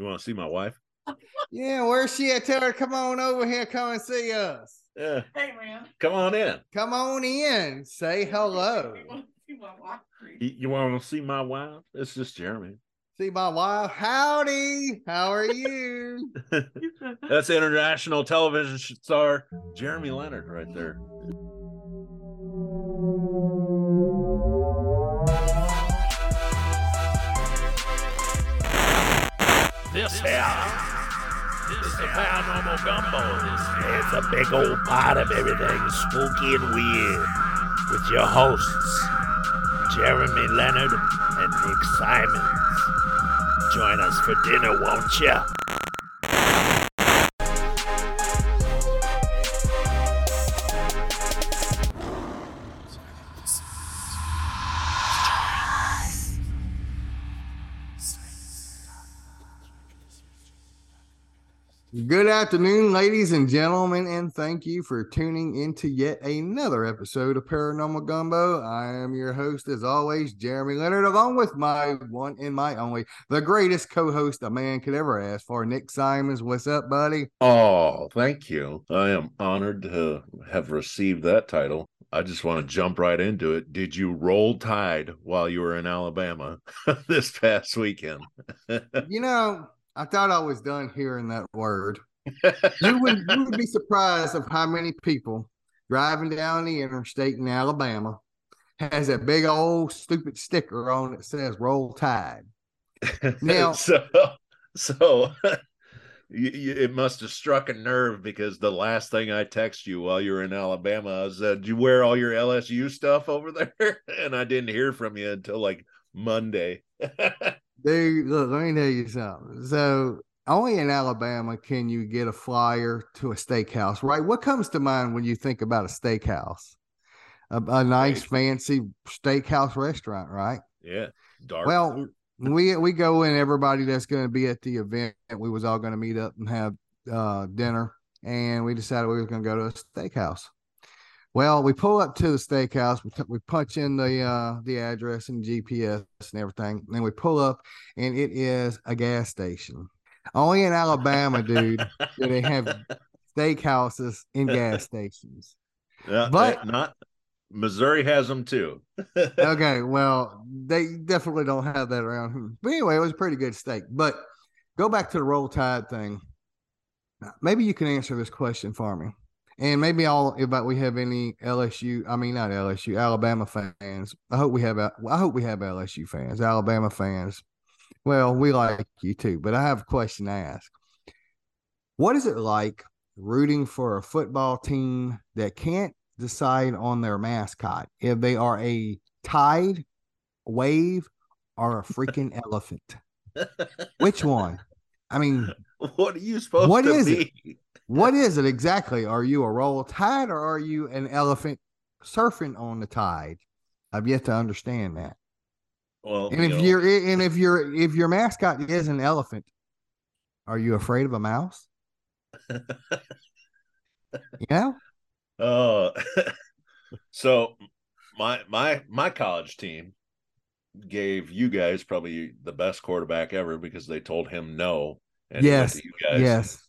[0.00, 0.80] You want to see my wife?
[1.52, 2.46] Yeah, where's she at?
[2.46, 4.80] Tell her come on over here, come and see us.
[4.96, 5.24] Yeah.
[5.36, 5.84] Hey man.
[5.98, 6.58] Come on in.
[6.72, 7.84] Come on in.
[7.84, 8.94] Say hello.
[9.46, 10.00] You want to watch
[10.40, 11.82] You, you want to see my wife?
[11.92, 12.76] It's just Jeremy.
[13.18, 13.90] See my wife.
[13.90, 15.02] Howdy.
[15.08, 16.32] How are you?
[17.28, 21.00] That's international television star Jeremy Leonard right there.
[30.00, 33.20] This is the paranormal gumbo.
[33.98, 37.26] It's a big old pot of everything spooky and weird.
[37.90, 39.04] With your hosts,
[39.94, 40.90] Jeremy Leonard
[41.36, 42.38] and Nick Simons.
[43.74, 45.44] Join us for dinner, won't ya?
[62.10, 67.44] Good afternoon, ladies and gentlemen, and thank you for tuning into yet another episode of
[67.44, 68.60] Paranormal Gumbo.
[68.62, 73.04] I am your host, as always, Jeremy Leonard, along with my one and my only,
[73.28, 76.42] the greatest co-host a man could ever ask for, Nick Simons.
[76.42, 77.28] What's up, buddy?
[77.40, 78.84] Oh, thank you.
[78.90, 81.86] I am honored to have received that title.
[82.12, 83.72] I just want to jump right into it.
[83.72, 86.58] Did you roll tide while you were in Alabama
[87.06, 88.24] this past weekend?
[89.08, 91.98] You know, I thought I was done hearing that word.
[92.80, 95.48] You would you would be surprised of how many people
[95.88, 98.18] driving down the interstate in Alabama
[98.78, 102.44] has a big old stupid sticker on it that says "Roll Tide."
[103.42, 104.04] Now- so,
[104.76, 105.32] so
[106.30, 110.00] you, you, it must have struck a nerve because the last thing I text you
[110.00, 113.50] while you were in Alabama, I said, "Did you wear all your LSU stuff over
[113.52, 115.84] there?" And I didn't hear from you until like
[116.14, 116.82] Monday.
[117.82, 119.66] Dude, look, let me tell you something.
[119.66, 124.24] So only in Alabama can you get a flyer to a steakhouse, right?
[124.24, 126.74] What comes to mind when you think about a steakhouse?
[127.50, 130.60] A, a nice, fancy steakhouse restaurant, right?
[130.82, 131.06] yeah,
[131.46, 131.66] dark.
[131.66, 132.06] Well,
[132.38, 133.36] we we go in.
[133.36, 136.34] Everybody that's going to be at the event, we was all going to meet up
[136.38, 136.74] and have
[137.10, 137.92] uh, dinner,
[138.24, 140.42] and we decided we were going to go to a steakhouse.
[141.32, 143.04] Well, we pull up to the steakhouse.
[143.04, 146.82] We, t- we punch in the uh, the address and GPS and everything.
[146.86, 147.60] And then we pull up,
[147.96, 149.88] and it is a gas station.
[150.34, 151.86] Only in Alabama, dude,
[152.18, 152.76] do they have
[153.36, 155.56] steakhouses in gas stations.
[156.08, 156.94] Yeah, but- not
[157.52, 158.80] Missouri has them too.
[159.16, 162.52] okay, well, they definitely don't have that around here.
[162.62, 163.82] But anyway, it was a pretty good steak.
[163.90, 164.14] But
[164.78, 166.20] go back to the roll tide thing.
[167.42, 169.08] Maybe you can answer this question for me.
[169.58, 174.14] And maybe all about we have any LSU, I mean not LSU, Alabama fans.
[174.30, 177.42] I hope we have I hope we have LSU fans, Alabama fans.
[178.04, 180.70] Well, we like you too, but I have a question to ask.
[181.96, 182.82] What is it like
[183.16, 188.98] rooting for a football team that can't decide on their mascot if they are a
[189.22, 189.84] tide,
[190.46, 191.06] wave,
[191.56, 192.96] or a freaking elephant?
[193.98, 194.58] Which one?
[195.10, 195.52] I mean,
[195.96, 197.58] what are you supposed What to is be?
[197.86, 199.04] what is it exactly?
[199.04, 201.58] Are you a roll tide or are you an elephant
[202.04, 203.38] surfing on the tide?
[203.92, 205.16] I've yet to understand that.
[206.02, 206.80] Well, And you if know, you're
[207.10, 209.44] and if your if your mascot is an elephant,
[210.46, 211.66] are you afraid of a mouse?
[214.50, 214.72] yeah.
[215.38, 215.92] Oh,
[217.10, 217.56] so
[218.18, 219.94] my my my college team
[220.88, 225.00] gave you guys probably the best quarterback ever because they told him no.
[225.30, 225.76] And Yes.
[225.84, 226.68] you guys, Yes.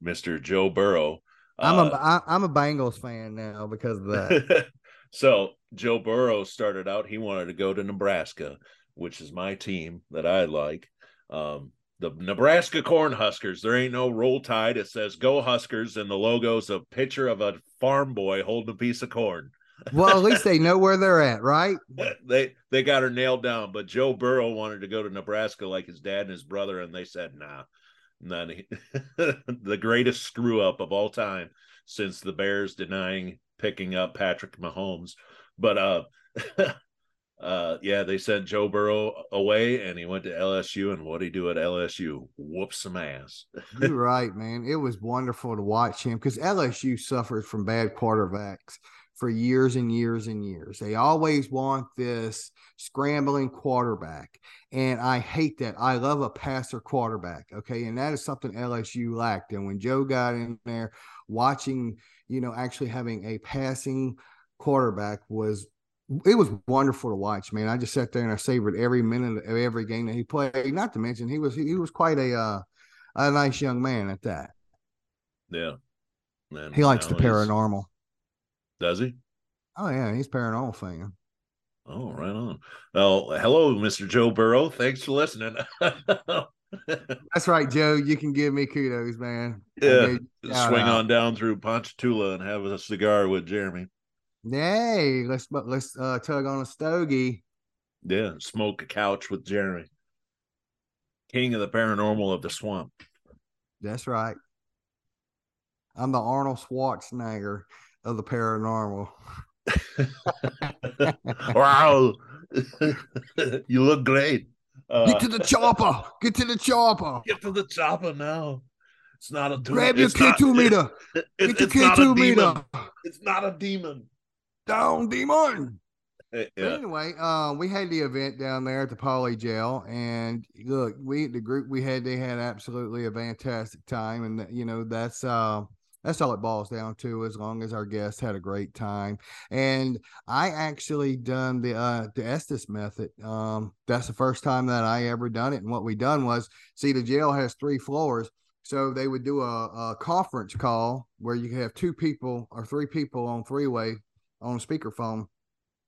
[0.00, 0.38] Mr.
[0.38, 1.22] Joe Burrow.
[1.60, 4.66] I'm Uh, a I, I'm a Bengals fan now because of that.
[5.12, 8.56] so Joe Burrow started out, he wanted to go to Nebraska,
[8.94, 10.88] which is my team that I like.
[11.30, 13.60] Um, the Nebraska Cornhuskers.
[13.60, 14.76] There ain't no roll tide.
[14.76, 18.78] It says go Huskers, and the logo's a picture of a farm boy holding a
[18.78, 19.50] piece of corn.
[19.92, 21.76] well, at least they know where they're at, right?
[22.26, 25.86] they they got her nailed down, but Joe Burrow wanted to go to Nebraska like
[25.86, 27.62] his dad and his brother, and they said nah.
[28.24, 28.48] Not
[29.16, 31.50] the greatest screw up of all time
[31.86, 35.12] since the Bears denying picking up Patrick Mahomes.
[35.58, 36.02] But uh
[37.40, 41.26] uh yeah, they sent Joe Burrow away and he went to LSU and what did
[41.26, 42.28] he do at LSU?
[42.36, 43.46] Whoop some ass.
[43.80, 44.66] You're right, man.
[44.68, 48.76] It was wonderful to watch him because LSU suffered from bad quarterbacks
[49.22, 50.80] for years and years and years.
[50.80, 54.36] They always want this scrambling quarterback.
[54.72, 55.76] And I hate that.
[55.78, 57.46] I love a passer quarterback.
[57.52, 57.84] Okay.
[57.84, 59.52] And that is something LSU lacked.
[59.52, 60.92] And when Joe got in there
[61.28, 61.98] watching,
[62.32, 64.16] you know, actually having a passing
[64.58, 65.66] quarterback was
[66.26, 67.68] it was wonderful to watch, man.
[67.68, 70.72] I just sat there and I savored every minute of every game that he played.
[70.72, 72.60] Not to mention he was he was quite a uh
[73.14, 74.50] a nice young man at that.
[75.50, 75.72] Yeah.
[76.50, 77.84] And He likes the paranormal.
[78.80, 79.14] Does he?
[79.76, 81.12] Oh yeah, he's a paranormal fan.
[81.86, 82.58] Oh, right on.
[82.94, 84.08] Well, hello, Mr.
[84.08, 84.68] Joe Burrow.
[84.70, 85.56] Thanks for listening.
[85.80, 87.94] That's right, Joe.
[87.94, 89.62] You can give me kudos, man.
[89.82, 90.06] Yeah.
[90.06, 90.88] gave you a shout Swing out.
[90.88, 93.86] on down through Ponchatoula and have a cigar with Jeremy.
[94.44, 95.24] Yay!
[95.26, 97.42] Let's let's uh, tug on a stogie.
[98.04, 99.84] Yeah, smoke a couch with Jeremy.
[101.32, 102.92] King of the paranormal of the swamp.
[103.80, 104.36] That's right.
[105.96, 107.62] I'm the Arnold Schwarzenegger
[108.04, 109.08] of the paranormal.
[111.54, 112.14] wow.
[113.68, 114.48] you look great.
[114.90, 116.02] Uh, Get to the chopper.
[116.20, 117.20] Get to the chopper.
[117.26, 118.62] get to the chopper now.
[119.22, 119.72] It's not a demon.
[119.74, 120.90] Grab your it's K2 meter.
[121.14, 122.64] it- Get your it's not a K2 meter.
[123.04, 124.06] It's not a demon.
[124.66, 125.78] Down, demon.
[126.32, 126.74] But Yeah.
[126.74, 131.28] anyway, uh, we had the event down there at the Pauly Jail, and look, we
[131.28, 135.62] the group we had they had absolutely a fantastic time, and you know that's uh
[136.02, 137.24] that's all it boils down to.
[137.24, 139.18] As long as our guests had a great time,
[139.52, 143.10] and I actually done the uh the Estes method.
[143.22, 146.48] Um, that's the first time that I ever done it, and what we done was
[146.74, 148.28] see the jail has three floors.
[148.62, 152.64] So they would do a, a conference call where you could have two people or
[152.64, 153.94] three people on three way
[154.40, 155.26] on a speakerphone.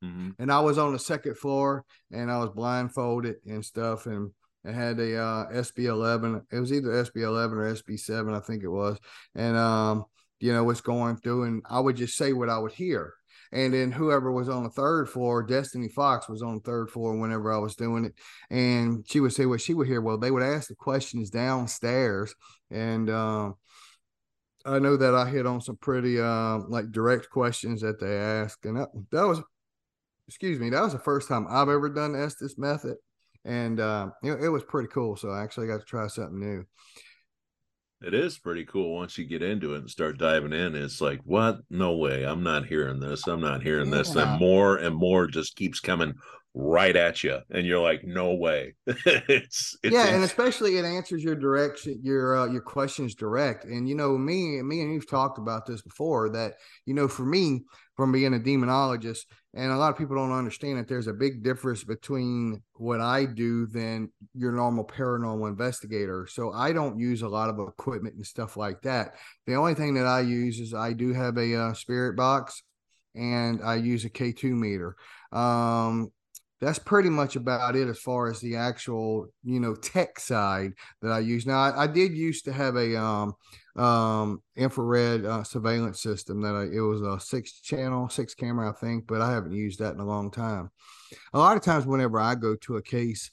[0.03, 0.35] Mhm.
[0.38, 4.31] and I was on the second floor and I was blindfolded and stuff and
[4.67, 8.99] I had a uh SB11 it was either SB11 or SB7 I think it was.
[9.35, 10.05] And um
[10.41, 13.15] you know what's going through and I would just say what I would hear
[13.55, 17.17] and then whoever was on the third floor Destiny Fox was on the third floor
[17.17, 18.15] whenever I was doing it
[18.51, 22.35] and she would say what she would hear well they would ask the questions downstairs
[22.71, 23.55] and um
[24.67, 28.67] I know that I hit on some pretty uh like direct questions that they asked
[28.67, 29.41] and that, that was
[30.29, 32.97] excuse me, that was the first time I've ever done Estes method.
[33.45, 35.17] And uh, it, it was pretty cool.
[35.17, 36.65] So I actually got to try something new.
[38.06, 40.75] It is pretty cool once you get into it and start diving in.
[40.75, 41.61] It's like, what?
[41.71, 42.25] No way.
[42.25, 43.27] I'm not hearing this.
[43.27, 44.15] I'm not hearing this.
[44.15, 44.33] Yeah.
[44.33, 46.15] And more and more just keeps coming
[46.55, 47.39] right at you.
[47.51, 48.75] And you're like, no way.
[48.87, 53.65] it's, it's yeah, and especially it answers your direction, your uh, your questions direct.
[53.65, 56.31] And you know, me, me and you've talked about this before.
[56.31, 56.55] That
[56.87, 57.62] you know, for me,
[57.96, 61.43] from being a demonologist, and a lot of people don't understand that there's a big
[61.43, 66.26] difference between what I do than your normal paranormal investigator.
[66.29, 69.14] So I don't use a lot of equipment and stuff like that.
[69.46, 72.62] The only thing that I use is I do have a uh, spirit box,
[73.14, 74.96] and I use a K2 meter.
[75.32, 76.11] Um,
[76.64, 80.72] that's pretty much about it as far as the actual you know tech side
[81.02, 81.46] that i use.
[81.46, 83.34] Now i, I did used to have a um
[83.76, 88.72] um infrared uh, surveillance system that I, it was a six channel six camera i
[88.72, 90.70] think but i haven't used that in a long time.
[91.32, 93.31] A lot of times whenever i go to a case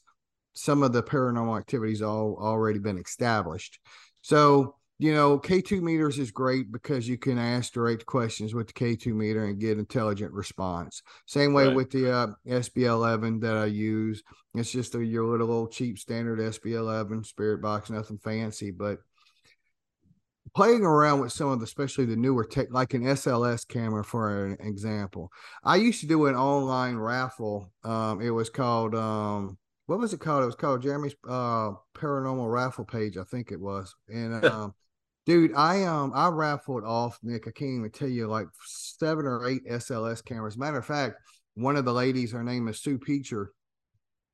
[0.53, 3.79] some of the paranormal activities all already been established.
[4.21, 8.73] So you know k2 meters is great because you can ask direct questions with the
[8.73, 11.75] k2 meter and get intelligent response same way Right.
[11.75, 14.21] with the uh, SB11 that I use.
[14.53, 18.99] It's just a your little old cheap standard SB11 spirit box, nothing fancy, but
[20.53, 24.45] playing around with some of the, especially the newer tech, like an SLS camera, for
[24.45, 25.31] an example.
[25.63, 27.71] I used to do an online raffle.
[27.83, 30.43] Um, it was called, um, what was it called?
[30.43, 33.95] It was called Jeremy's uh, Paranormal Raffle Page, I think it was.
[34.09, 34.73] And, um,
[35.25, 37.47] dude, I um I raffled off Nick.
[37.47, 40.57] I can't even tell you like seven or eight SLS cameras.
[40.57, 41.15] Matter of fact,
[41.55, 43.47] one of the ladies, her name is Sue Peacher.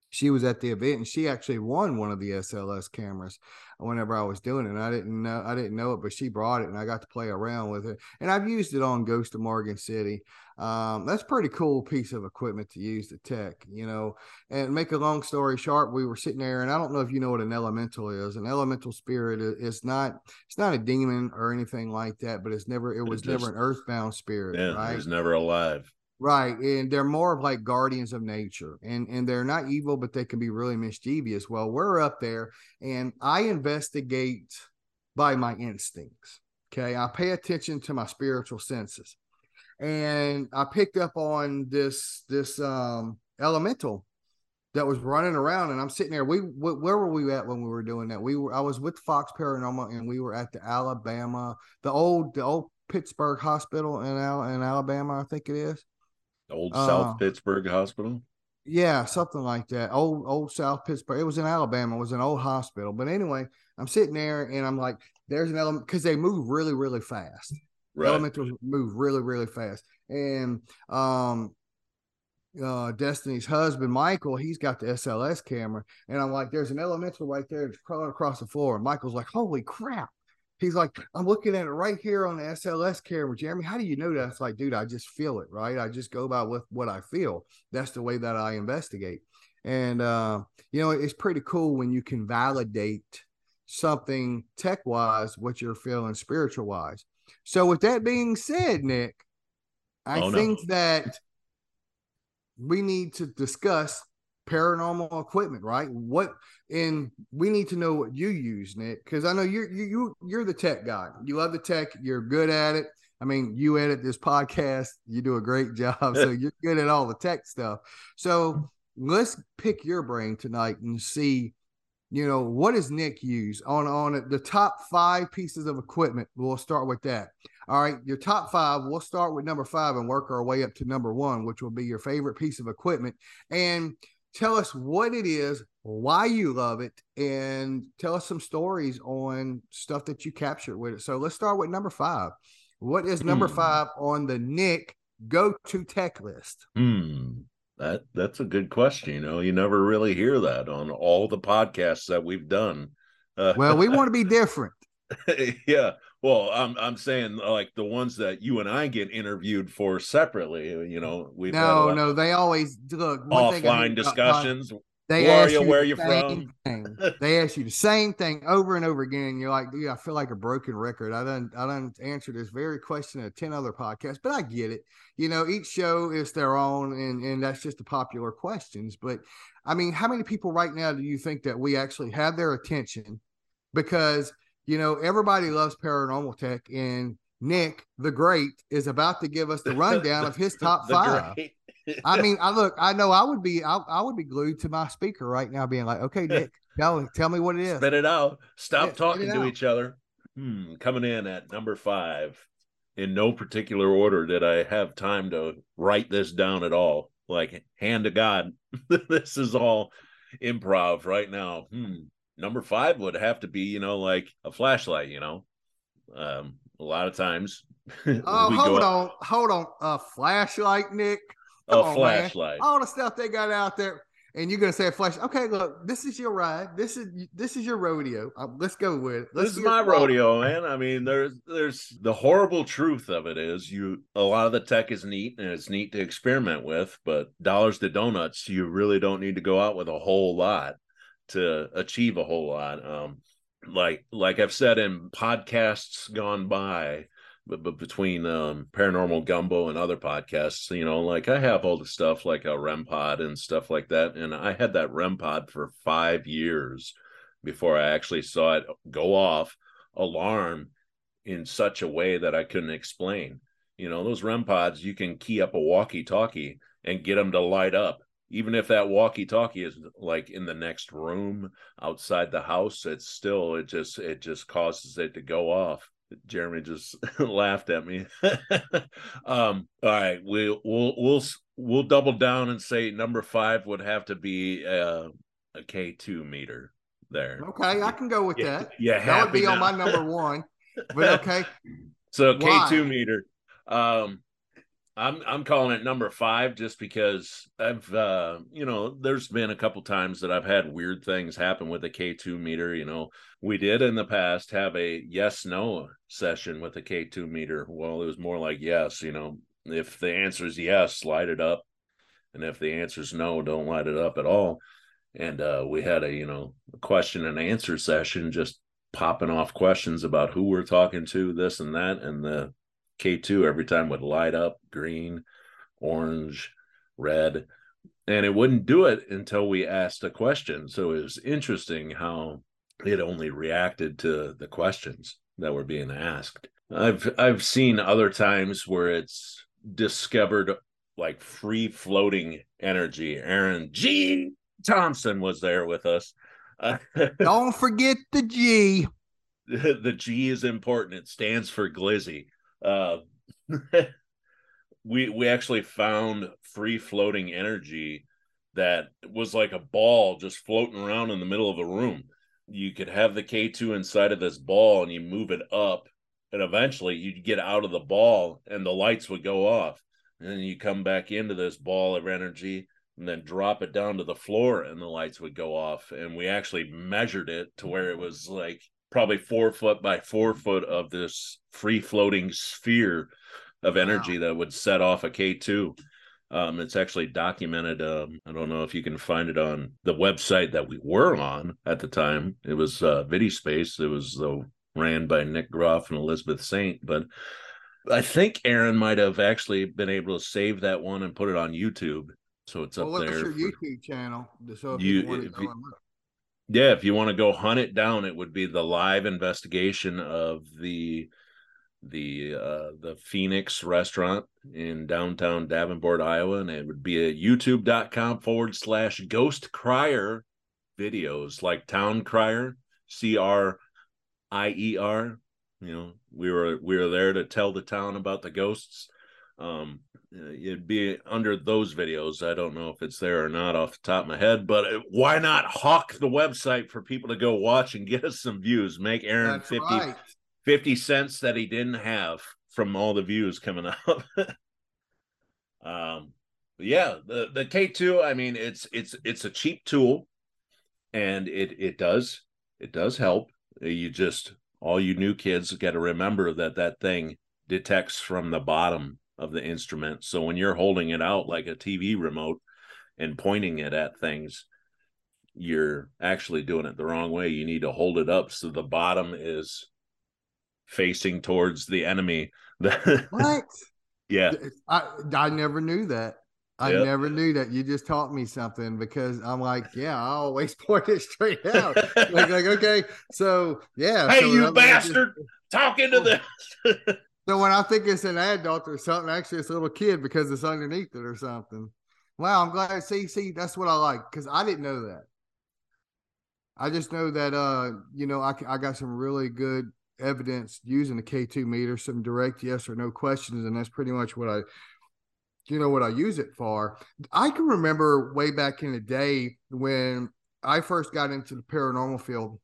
[0.10, 3.40] She was at the event and she actually won one of the SLS cameras
[3.78, 4.70] whenever I was doing it.
[4.70, 7.02] And I didn't know I didn't know it, but she brought it and I got
[7.02, 7.98] to play around with it.
[8.20, 10.22] And I've used it on Ghost of Morgan City.
[10.58, 14.16] Um, that's a pretty cool piece of equipment to use the tech, you know.
[14.50, 17.12] And make a long story short, we were sitting there, and I don't know if
[17.12, 18.38] you know what an elemental is.
[18.38, 20.16] An elemental spirit is, not
[20.48, 23.52] it's not a demon or anything like that, but it's never it was just- never
[23.52, 24.96] an earthbound spirit, yeah, right?
[24.96, 25.92] was never alive.
[26.20, 30.14] Right, and they're more of like guardians of nature, and and they're not evil, but
[30.14, 31.48] they can be really mischievous.
[31.48, 34.52] Well, we're up there, and I investigate
[35.16, 36.40] by my instincts.
[36.74, 39.16] Okay, I pay attention to my spiritual senses,
[39.80, 44.04] and I picked up on this this um elemental
[44.74, 46.26] that was running around, and I'm sitting there.
[46.26, 48.22] We wh- where were we at when we were doing that?
[48.22, 52.34] We were I was with Fox Paranormal, and we were at the Alabama, the old
[52.34, 55.86] the old Pittsburg Hospital in Al- in Alabama, I think it is.
[56.50, 58.22] Old Uh, South Pittsburg Hospital.
[58.66, 59.92] Yeah, something like that.
[59.92, 61.20] Old old South Pittsburg.
[61.20, 61.96] It was in Alabama.
[61.96, 62.92] It was an old hospital.
[62.92, 63.46] But anyway,
[63.78, 64.98] I'm sitting there and I'm like,
[65.30, 67.54] there's an element because they move really, really fast.
[67.96, 68.10] Right.
[68.10, 69.84] Elementals move really, really fast.
[70.10, 71.56] And um
[72.62, 75.84] uh, Destiny's husband, Michael, he's got the SLS camera.
[76.08, 78.76] And I'm like, there's an elemental right there that's crawling across the floor.
[78.76, 80.10] And Michael's like, holy crap.
[80.60, 83.36] He's like, I'm looking at it right here on the SLS camera.
[83.36, 84.30] Jeremy, how do you know that?
[84.30, 85.78] It's like, dude, I just feel it, right?
[85.78, 87.46] I just go by with what I feel.
[87.72, 89.22] That's the way that I investigate.
[89.64, 93.24] And, uh, you know, it's pretty cool when you can validate
[93.68, 97.06] something tech wise, what you're feeling spiritual wise.
[97.44, 99.16] So, with that being said, Nick,
[100.06, 100.38] I Oh, no.
[100.38, 101.20] think that
[102.58, 104.02] we need to discuss
[104.48, 105.90] paranormal equipment, right?
[105.90, 106.34] What
[106.70, 110.18] and we need to know what you use, Nick, because I know you're you, you
[110.26, 111.10] you're the tech guy.
[111.24, 111.90] You love the tech.
[112.02, 112.88] You're good at it.
[113.22, 114.90] I mean, you edit this podcast.
[115.08, 117.80] You do a great job, so you're good at all the tech stuff.
[118.16, 121.54] So let's pick your brain tonight and see,
[122.10, 126.28] you know, what does Nick use on on the top five pieces of equipment?
[126.36, 127.30] We'll start with that.
[127.70, 128.84] All right, your top five.
[128.86, 131.70] We'll start with number five and work our way up to number one, which will
[131.70, 133.16] be your favorite piece of equipment.
[133.52, 133.96] And
[134.38, 139.62] tell us what it is, why you love it, and tell us some stories on
[139.72, 141.02] stuff that you captured with it.
[141.02, 142.32] So let's start with number five.
[142.80, 143.56] What is number Hmm.
[143.56, 144.96] five on the Nick
[145.28, 146.68] go to tech list?
[146.76, 147.42] Hmm.
[147.80, 149.14] That that's a good question.
[149.16, 152.90] You know, you never really hear that on all the podcasts that we've done.
[153.38, 154.74] Uh, Well, we want to be different.
[155.68, 155.92] yeah.
[156.24, 160.70] Well, I'm I'm saying like the ones that you and I get interviewed for separately.
[160.70, 164.20] You know, a No, no, they always look one thing I offline hate uh, about
[164.20, 164.72] uh, discussions.
[164.72, 165.62] pod- They ask you?
[165.62, 166.98] Where the you same thing.
[167.22, 169.38] They ask you the same thing over and over again.
[169.38, 171.14] You're like, dude, I feel like a broken record.
[171.14, 174.72] I done I done answered this very question at 10 other podcasts, but I get
[174.72, 174.82] it.
[175.18, 178.96] You know, each show is their own and, and that's just the popular questions.
[178.96, 179.20] But
[179.66, 182.54] I mean, how many people right now do you think that we actually have their
[182.54, 183.22] attention?
[183.74, 184.34] Because
[184.68, 189.62] you know, everybody loves paranormal tech and Nick the Great is about to give us
[189.64, 191.36] the rundown of his top five.
[192.04, 194.70] I mean, I look, I know I would be, I, I would be glued to
[194.70, 197.78] my speaker right now, being like, okay, Nick, tell tell me what it is.
[197.78, 198.40] Spit it out.
[198.58, 199.48] Stop Yeah, talking to out.
[199.48, 199.98] each other.
[200.36, 200.76] Hmm.
[200.80, 202.38] Coming in at number five.
[202.98, 207.12] In no particular order did I have time to write this down at all.
[207.30, 208.54] Like hand to God.
[209.10, 209.92] this is all
[210.42, 211.68] improv right now.
[211.72, 211.96] Hmm.
[212.38, 215.44] Number five would have to be, you know, like a flashlight, you know.
[216.16, 217.64] Um, a lot of times
[218.06, 221.20] Oh, hold on, hold on, a flashlight, Nick.
[221.68, 221.94] a Come on, man.
[221.94, 222.60] flashlight.
[222.62, 224.04] All the stuff they got out there,
[224.36, 225.18] and you're gonna say a flash.
[225.18, 226.76] Okay, look, this is your ride.
[226.76, 228.30] This is this is your rodeo.
[228.38, 229.28] Uh, let's go with it.
[229.34, 230.66] Let's this is my rodeo, man.
[230.66, 234.60] I mean, there's there's the horrible truth of it is you a lot of the
[234.60, 239.00] tech is neat and it's neat to experiment with, but dollars to donuts, you really
[239.00, 240.76] don't need to go out with a whole lot
[241.30, 242.86] to achieve a whole lot.
[242.86, 243.18] Um
[243.66, 247.08] like like I've said in podcasts gone by,
[247.46, 251.78] but, but between um paranormal gumbo and other podcasts, you know, like I have all
[251.78, 254.16] the stuff like a REM pod and stuff like that.
[254.16, 256.94] And I had that REM pod for five years
[257.44, 259.56] before I actually saw it go off
[259.96, 260.70] alarm
[261.26, 263.42] in such a way that I couldn't explain.
[263.78, 267.32] You know, those REM pods, you can key up a walkie talkie and get them
[267.34, 268.02] to light up.
[268.30, 271.50] Even if that walkie talkie is like in the next room
[271.82, 275.90] outside the house, it's still, it just, it just causes it to go off.
[276.26, 278.06] Jeremy just laughed at me.
[279.26, 281.24] um, all right, we, we'll, we'll,
[281.56, 285.10] we'll double down and say number five would have to be uh,
[285.56, 286.72] a K2 meter
[287.10, 287.42] there.
[287.50, 288.72] Okay, I can go with Yeah, that.
[288.80, 290.44] yeah, That would happy be on my number one.
[290.94, 291.46] But okay,
[292.12, 292.68] So K Why?
[292.70, 293.26] two meter.
[293.68, 294.20] Um
[294.98, 299.56] I'm I'm calling it number five just because I've uh you know there's been a
[299.56, 302.74] couple times that I've had weird things happen with the K2 meter.
[302.74, 307.30] You know, we did in the past have a yes no session with the K2
[307.30, 307.68] meter.
[307.70, 311.40] Well, it was more like yes, you know, if the answer is yes, light it
[311.40, 311.62] up.
[312.34, 314.58] And if the answer is no, don't light it up at all.
[315.14, 318.60] And uh we had a, you know, question and answer session just
[318.94, 322.52] popping off questions about who we're talking to, this and that, and the
[323.00, 325.24] K2 every time would light up green,
[325.80, 326.52] orange,
[326.98, 327.48] red,
[328.08, 330.68] and it wouldn't do it until we asked a question.
[330.70, 332.42] So it was interesting how
[332.86, 336.48] it only reacted to the questions that were being asked.
[336.74, 340.54] I've I've seen other times where it's discovered
[340.98, 343.18] like free floating energy.
[343.18, 344.32] Aaron G.
[344.66, 346.14] Thompson was there with us.
[347.20, 348.88] Don't forget the G.
[349.48, 350.96] the G is important.
[350.96, 352.26] It stands for glizzy.
[352.64, 352.98] Uh,
[354.84, 358.06] we we actually found free floating energy
[358.56, 362.04] that was like a ball just floating around in the middle of a room.
[362.48, 365.88] You could have the K2 inside of this ball and you move it up,
[366.32, 369.84] and eventually you'd get out of the ball and the lights would go off.
[370.20, 373.98] and then you come back into this ball of energy and then drop it down
[373.98, 377.68] to the floor and the lights would go off and we actually measured it to
[377.68, 378.62] where it was like
[378.92, 383.10] probably four foot by four foot of this free floating sphere
[383.64, 384.28] of energy wow.
[384.28, 385.78] that would set off a k2
[386.30, 389.94] um, it's actually documented um, i don't know if you can find it on the
[389.94, 394.38] website that we were on at the time it was uh vidispace it was uh,
[394.76, 397.06] ran by nick groff and elizabeth saint but
[397.92, 401.36] I think Aaron might have actually been able to save that one and put it
[401.36, 402.08] on YouTube.
[402.46, 403.32] So it's well, up there.
[403.32, 404.28] Your YouTube channel?
[404.60, 405.54] So if you, you if you,
[406.50, 410.00] yeah, if you want to go hunt it down, it would be the live investigation
[410.00, 411.10] of the
[411.84, 418.20] the uh the Phoenix restaurant in downtown Davenport, Iowa, and it would be at youtube.com
[418.20, 420.26] forward slash ghost crier
[420.80, 423.60] videos like town crier, C R
[424.32, 425.20] I E R
[425.62, 428.90] you know we were we were there to tell the town about the ghosts.
[429.40, 432.26] Um it'd be under those videos.
[432.26, 434.74] I don't know if it's there or not off the top of my head but
[434.74, 438.42] uh, why not hawk the website for people to go watch and get us some
[438.42, 438.80] views?
[438.80, 439.96] Make aaron That's 50 right.
[440.46, 442.22] 50 cents that he didn't have
[442.52, 444.04] from all the views coming up.
[445.64, 446.14] Um
[446.60, 450.08] yeah the the k2 i mean it's it's it's a cheap tool
[450.92, 452.24] and it it does
[452.60, 453.30] it does help.
[453.62, 458.40] You just all you new kids got to remember that that thing detects from the
[458.40, 460.04] bottom of the instrument.
[460.04, 462.42] So when you're holding it out like a TV remote
[462.98, 464.46] and pointing it at things,
[465.34, 467.30] you're actually doing it the wrong way.
[467.30, 469.68] You need to hold it up so the bottom is
[470.66, 472.32] facing towards the enemy.
[472.60, 473.46] what?
[474.10, 474.34] Yeah.
[474.68, 474.84] I
[475.14, 476.16] I never knew that.
[476.60, 476.86] I yep.
[476.86, 477.52] never knew that.
[477.52, 481.76] You just taught me something because I'm like, yeah, I always point it straight out.
[481.96, 484.10] like, like, okay, so yeah.
[484.10, 486.78] Hey, so you bastard, just, talking to this.
[487.28, 490.32] so when I think it's an adult or something, actually it's a little kid because
[490.32, 491.70] it's underneath it or something.
[492.18, 492.84] Wow, I'm glad.
[492.84, 495.04] See, see, that's what I like because I didn't know that.
[496.58, 499.66] I just know that, uh, you know, I, I got some really good
[500.00, 504.18] evidence using the K2 meter, some direct yes or no questions, and that's pretty much
[504.18, 504.42] what I
[505.50, 506.78] you know what I use it for.
[507.12, 510.10] I can remember way back in the day when
[510.44, 512.40] I first got into the paranormal field.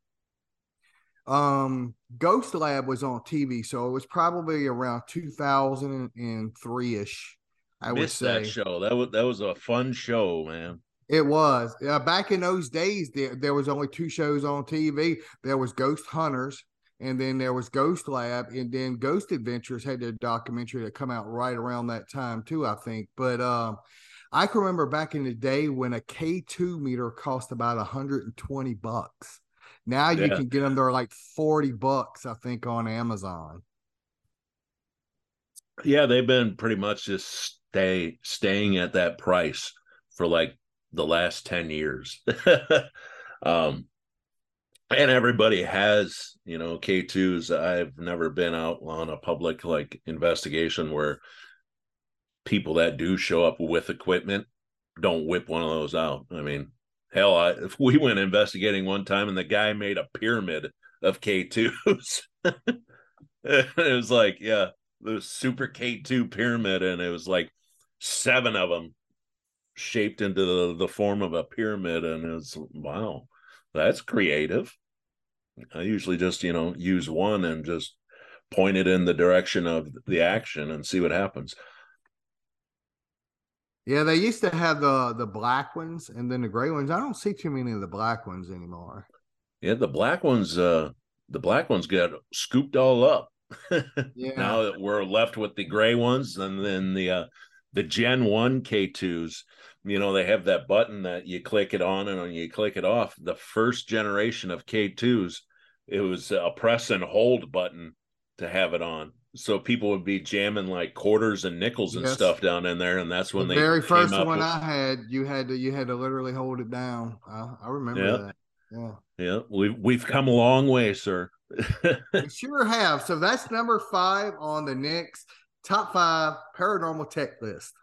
[1.26, 7.38] Um, Ghost Lab was on TV, so it was probably around 2003 ish.
[7.82, 8.80] I Missed would say that show.
[8.80, 10.80] That was that was a fun show, man.
[11.10, 11.76] It was.
[11.86, 15.18] Uh, back in those days, there, there was only two shows on TV.
[15.44, 16.64] There was Ghost Hunters,
[17.00, 21.12] and then there was Ghost Lab, and then Ghost Adventures had their documentary that come
[21.12, 23.10] out right around that time too, I think.
[23.18, 23.78] But um,
[24.32, 29.42] I can remember back in the day when a K2 meter cost about 120 bucks.
[29.86, 30.26] Now yeah.
[30.26, 33.62] you can get them; they're like 40 bucks, I think, on Amazon.
[35.84, 39.74] Yeah, they've been pretty much just stay staying at that price
[40.15, 40.58] for like
[40.93, 42.22] the last 10 years.
[43.43, 43.86] um
[44.89, 50.91] and everybody has you know k2s i've never been out on a public like investigation
[50.91, 51.19] where
[52.46, 54.46] people that do show up with equipment
[55.02, 56.72] don't whip one of those out i mean
[57.13, 60.71] hell I, we went investigating one time and the guy made a pyramid
[61.02, 62.21] of k2s
[63.43, 64.67] it was like yeah
[65.02, 67.49] the super k2 pyramid and it was like
[67.99, 68.93] seven of them
[69.76, 73.23] shaped into the, the form of a pyramid and it's wow
[73.73, 74.76] that's creative.
[75.73, 77.95] I usually just, you know, use one and just
[78.52, 81.56] point it in the direction of the action and see what happens.
[83.86, 86.89] Yeah, they used to have the the black ones and then the gray ones.
[86.89, 89.08] I don't see too many of the black ones anymore.
[89.62, 90.91] Yeah, the black ones uh
[91.30, 93.30] the black ones got scooped all up.
[94.15, 94.32] yeah.
[94.38, 97.26] Now that we're left with the gray ones and then the uh
[97.74, 99.43] the Gen 1 K2s
[99.86, 102.78] you know they have that button that you click it on and when you click
[102.78, 105.39] it off the first generation of k2s
[105.88, 107.93] it was a press and hold button
[108.38, 112.13] to have it on so people would be jamming like quarters and nickels and yes.
[112.13, 114.39] stuff down in there and that's when the they very first one with...
[114.41, 118.06] i had you had to you had to literally hold it down i, I remember
[118.06, 118.17] yeah.
[118.17, 118.36] that
[118.72, 121.30] yeah yeah we've we've come a long way sir
[122.13, 125.28] we sure have so that's number five on the next
[125.63, 127.74] top five paranormal tech list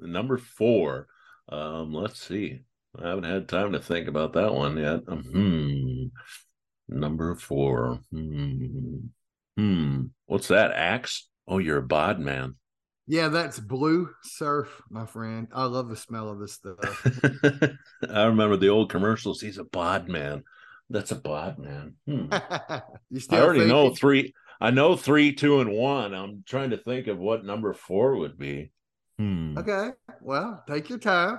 [0.00, 1.06] Number four.
[1.48, 2.60] Um, let's see.
[3.00, 5.00] I haven't had time to think about that one yet.
[5.00, 6.06] Hmm.
[6.88, 8.00] Number four.
[8.10, 8.96] Hmm.
[9.56, 10.04] Hmm.
[10.26, 10.72] What's that?
[10.72, 11.28] Axe?
[11.46, 12.54] Oh, you're a bod man.
[13.06, 15.48] Yeah, that's blue surf, my friend.
[15.52, 17.04] I love the smell of this stuff.
[18.08, 19.40] I remember the old commercials.
[19.40, 20.44] He's a bod man.
[20.88, 21.94] That's a bod man.
[22.06, 22.26] Hmm.
[22.32, 22.82] I
[23.32, 24.32] already know three.
[24.60, 26.14] I know three, two, and one.
[26.14, 28.70] I'm trying to think of what number four would be.
[29.18, 29.56] Hmm.
[29.58, 29.90] Okay.
[30.20, 31.38] Well, take your time.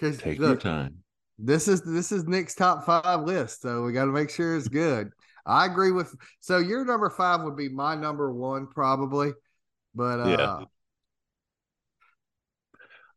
[0.00, 0.98] Take your time.
[1.38, 4.68] this is this is Nick's top five list, so we got to make sure it's
[4.68, 5.10] good.
[5.46, 6.14] I agree with.
[6.40, 9.32] So your number five would be my number one, probably.
[9.94, 10.64] But uh, Yeah.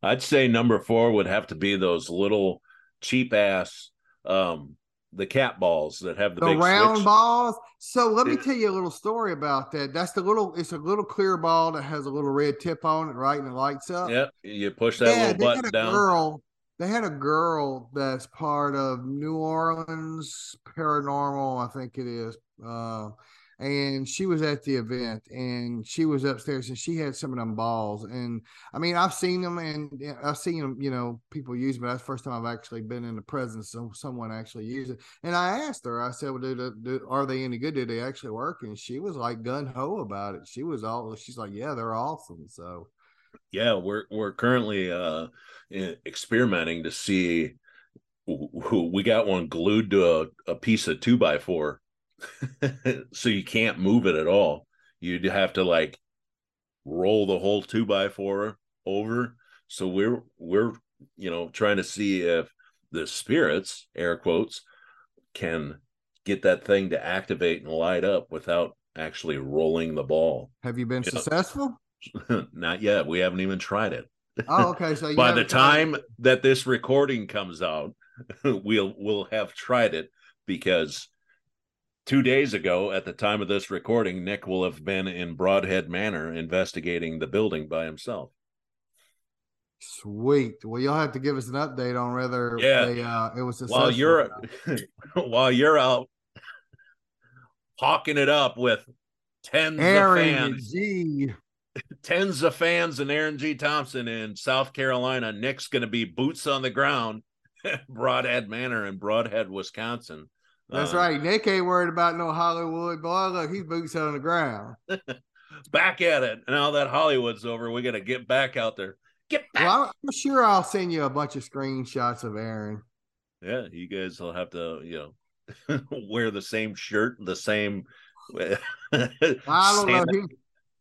[0.02, 2.62] I'd say number four would have to be those little
[3.02, 3.90] cheap ass
[4.26, 4.76] um
[5.16, 7.06] the cat balls that have the, the big round switch.
[7.06, 7.56] balls.
[7.78, 9.94] So let me tell you a little story about that.
[9.94, 10.56] That's the little.
[10.56, 13.48] It's a little clear ball that has a little red tip on it, right, and
[13.48, 14.10] it lights up.
[14.10, 14.32] Yep.
[14.44, 15.94] You push that yeah, little button down.
[15.94, 16.42] girl.
[16.84, 22.36] They had a girl that's part of New Orleans Paranormal, I think it is.
[22.62, 23.12] Uh,
[23.58, 27.40] and she was at the event, and she was upstairs, and she had some of
[27.40, 28.04] them balls.
[28.04, 28.42] And
[28.74, 30.76] I mean, I've seen them, and I've seen them.
[30.82, 33.74] You know, people use, them, that's the first time I've actually been in the presence
[33.76, 35.00] of someone actually it.
[35.24, 37.76] And I asked her, I said, "Well, do, do are they any good?
[37.76, 40.42] Do they actually work?" And she was like gun ho about it.
[40.50, 42.88] She was all, she's like, "Yeah, they're awesome." So.
[43.52, 45.28] Yeah we're we're currently uh
[46.06, 47.54] experimenting to see
[48.26, 51.82] who we got one glued to a, a piece of two by four
[53.14, 54.66] so you can't move it at all
[55.02, 55.98] you'd have to like
[56.86, 59.36] roll the whole two by four over
[59.68, 60.74] so we're we're
[61.18, 62.50] you know trying to see if
[62.92, 64.62] the spirits air quotes
[65.34, 65.80] can
[66.26, 70.86] get that thing to activate and light up without actually rolling the ball Have you
[70.86, 71.10] been Yeah.
[71.10, 71.82] successful?
[72.54, 74.10] not yet we haven't even tried it
[74.48, 74.96] Oh, okay.
[74.96, 77.96] So by the time that this recording comes out
[78.44, 80.10] we'll we'll have tried it
[80.46, 81.08] because
[82.06, 85.88] two days ago at the time of this recording nick will have been in brodhead
[85.88, 88.32] manor investigating the building by himself
[89.86, 90.56] sweet.
[90.64, 92.86] Well, you'll have to give us an update on whether Yeah.
[92.86, 94.30] they, uh, it was while you're
[95.14, 96.10] while you're out
[97.80, 98.84] hawking it up with
[99.44, 101.34] tens Aaron of fans G.
[102.04, 106.46] tens of fans and aaron g thompson in south carolina nick's going to be boots
[106.46, 107.24] on the ground
[107.90, 110.30] brodhead manor in brodhead wisconsin
[110.70, 111.22] That's Uh, right.
[111.22, 113.02] Nick ain't worried about no Hollywood.
[113.02, 114.76] Boy, look, he's boots on the ground.
[115.72, 116.40] back at it.
[116.48, 118.96] Now that Hollywood's over, we got to get back out there.
[119.30, 119.64] Get back.
[119.64, 122.82] Well, I'm sure I'll send you a bunch of screenshots of Aaron.
[123.42, 125.14] Yeah, you guys will have to, you
[125.70, 127.84] know, wear the same shirt, the same
[128.40, 130.06] I don't know.
[130.12, 130.36] He,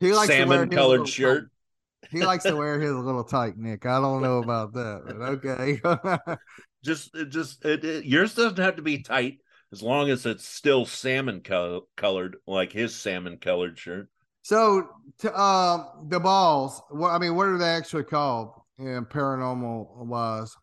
[0.06, 1.44] he likes to wear salmon colored shirt.
[1.44, 2.10] tight.
[2.10, 3.86] He likes to wear his little tight, Nick.
[3.86, 6.36] I don't know about that, but okay.
[6.84, 9.38] Just, it just it, it- yours doesn't have to be tight
[9.72, 14.08] as long as it's still salmon col- colored, like his salmon colored shirt.
[14.42, 14.88] So,
[15.20, 16.82] to, um, the balls.
[16.90, 20.54] What I mean, what are they actually called in paranormal wise?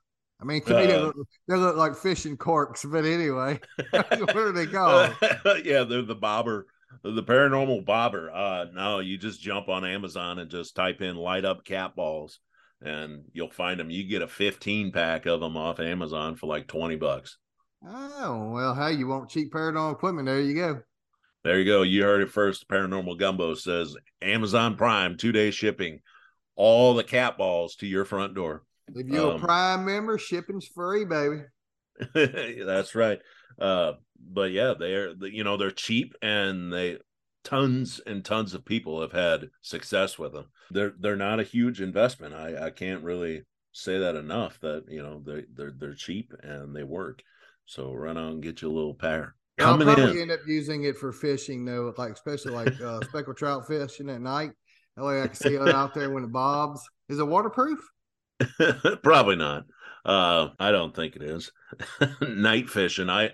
[0.41, 1.15] I mean, to me, they Uh, look,
[1.47, 3.59] they look like fishing corks, but anyway,
[3.91, 5.15] what are they called?
[5.63, 6.67] yeah, they're the bobber,
[7.03, 8.31] the paranormal bobber.
[8.31, 12.39] Uh no, you just jump on Amazon and just type in light up cat balls
[12.81, 13.89] and you'll find them.
[13.89, 17.37] You get a 15 pack of them off Amazon for like 20 bucks.
[17.85, 20.25] Oh well, hey, you want cheap paranormal equipment?
[20.25, 20.81] There you go.
[21.43, 21.83] There you go.
[21.83, 22.67] You heard it first.
[22.67, 26.01] Paranormal Gumbo says Amazon Prime, two day shipping,
[26.55, 28.63] all the cat balls to your front door.
[28.93, 31.43] If you're Um, a Prime member, shipping's free, baby.
[32.65, 33.19] That's right.
[33.59, 36.97] Uh, but yeah, they're you know they're cheap and they
[37.43, 40.45] tons and tons of people have had success with them.
[40.71, 42.33] They're they're not a huge investment.
[42.33, 44.59] I I can't really say that enough.
[44.61, 47.23] That you know they they're they're cheap and they work.
[47.65, 49.35] So run out and get you a little pair.
[49.59, 53.01] I'll Coming probably in, end up using it for fishing though, like especially like uh,
[53.09, 54.51] speckled trout fishing at night.
[54.95, 56.81] That way I can see it out there when it bobs.
[57.09, 57.79] Is it waterproof?
[59.03, 59.65] probably not.
[60.05, 61.51] Uh, I don't think it is.
[62.21, 63.09] Night fishing.
[63.09, 63.31] I,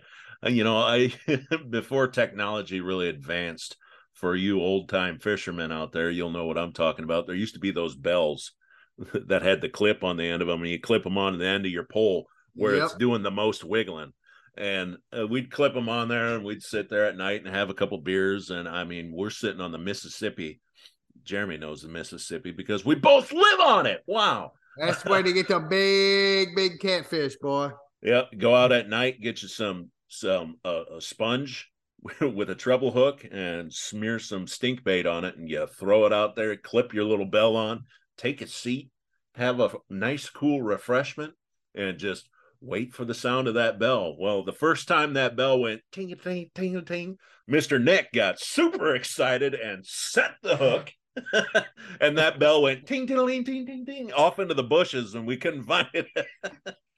[0.47, 1.13] you know, I
[1.69, 3.77] before technology really advanced.
[4.13, 7.27] For you old time fishermen out there, you'll know what I'm talking about.
[7.27, 8.53] There used to be those bells
[9.27, 11.45] that had the clip on the end of them, and you clip them on the
[11.45, 14.13] end of your pole where it's doing the most wiggling.
[14.57, 17.69] And uh, we'd clip them on there, and we'd sit there at night and have
[17.69, 18.49] a couple beers.
[18.49, 20.61] And I mean, we're sitting on the Mississippi.
[21.23, 24.01] Jeremy knows the Mississippi because we both live on it.
[24.07, 24.53] Wow.
[24.77, 27.71] That's where way to get the big, big catfish, boy.
[28.01, 28.37] Yep.
[28.37, 31.71] Go out at night, get you some some a sponge
[32.21, 36.13] with a treble hook, and smear some stink bait on it, and you throw it
[36.13, 36.55] out there.
[36.55, 37.85] Clip your little bell on.
[38.17, 38.89] Take a seat,
[39.35, 41.33] have a nice cool refreshment,
[41.73, 42.29] and just
[42.61, 44.15] wait for the sound of that bell.
[44.17, 48.95] Well, the first time that bell went ting ting ting ting, Mister Nick got super
[48.95, 50.91] excited and set the hook.
[52.01, 55.37] and that bell went ting ting ting ting ting off into the bushes, and we
[55.37, 56.07] couldn't find it.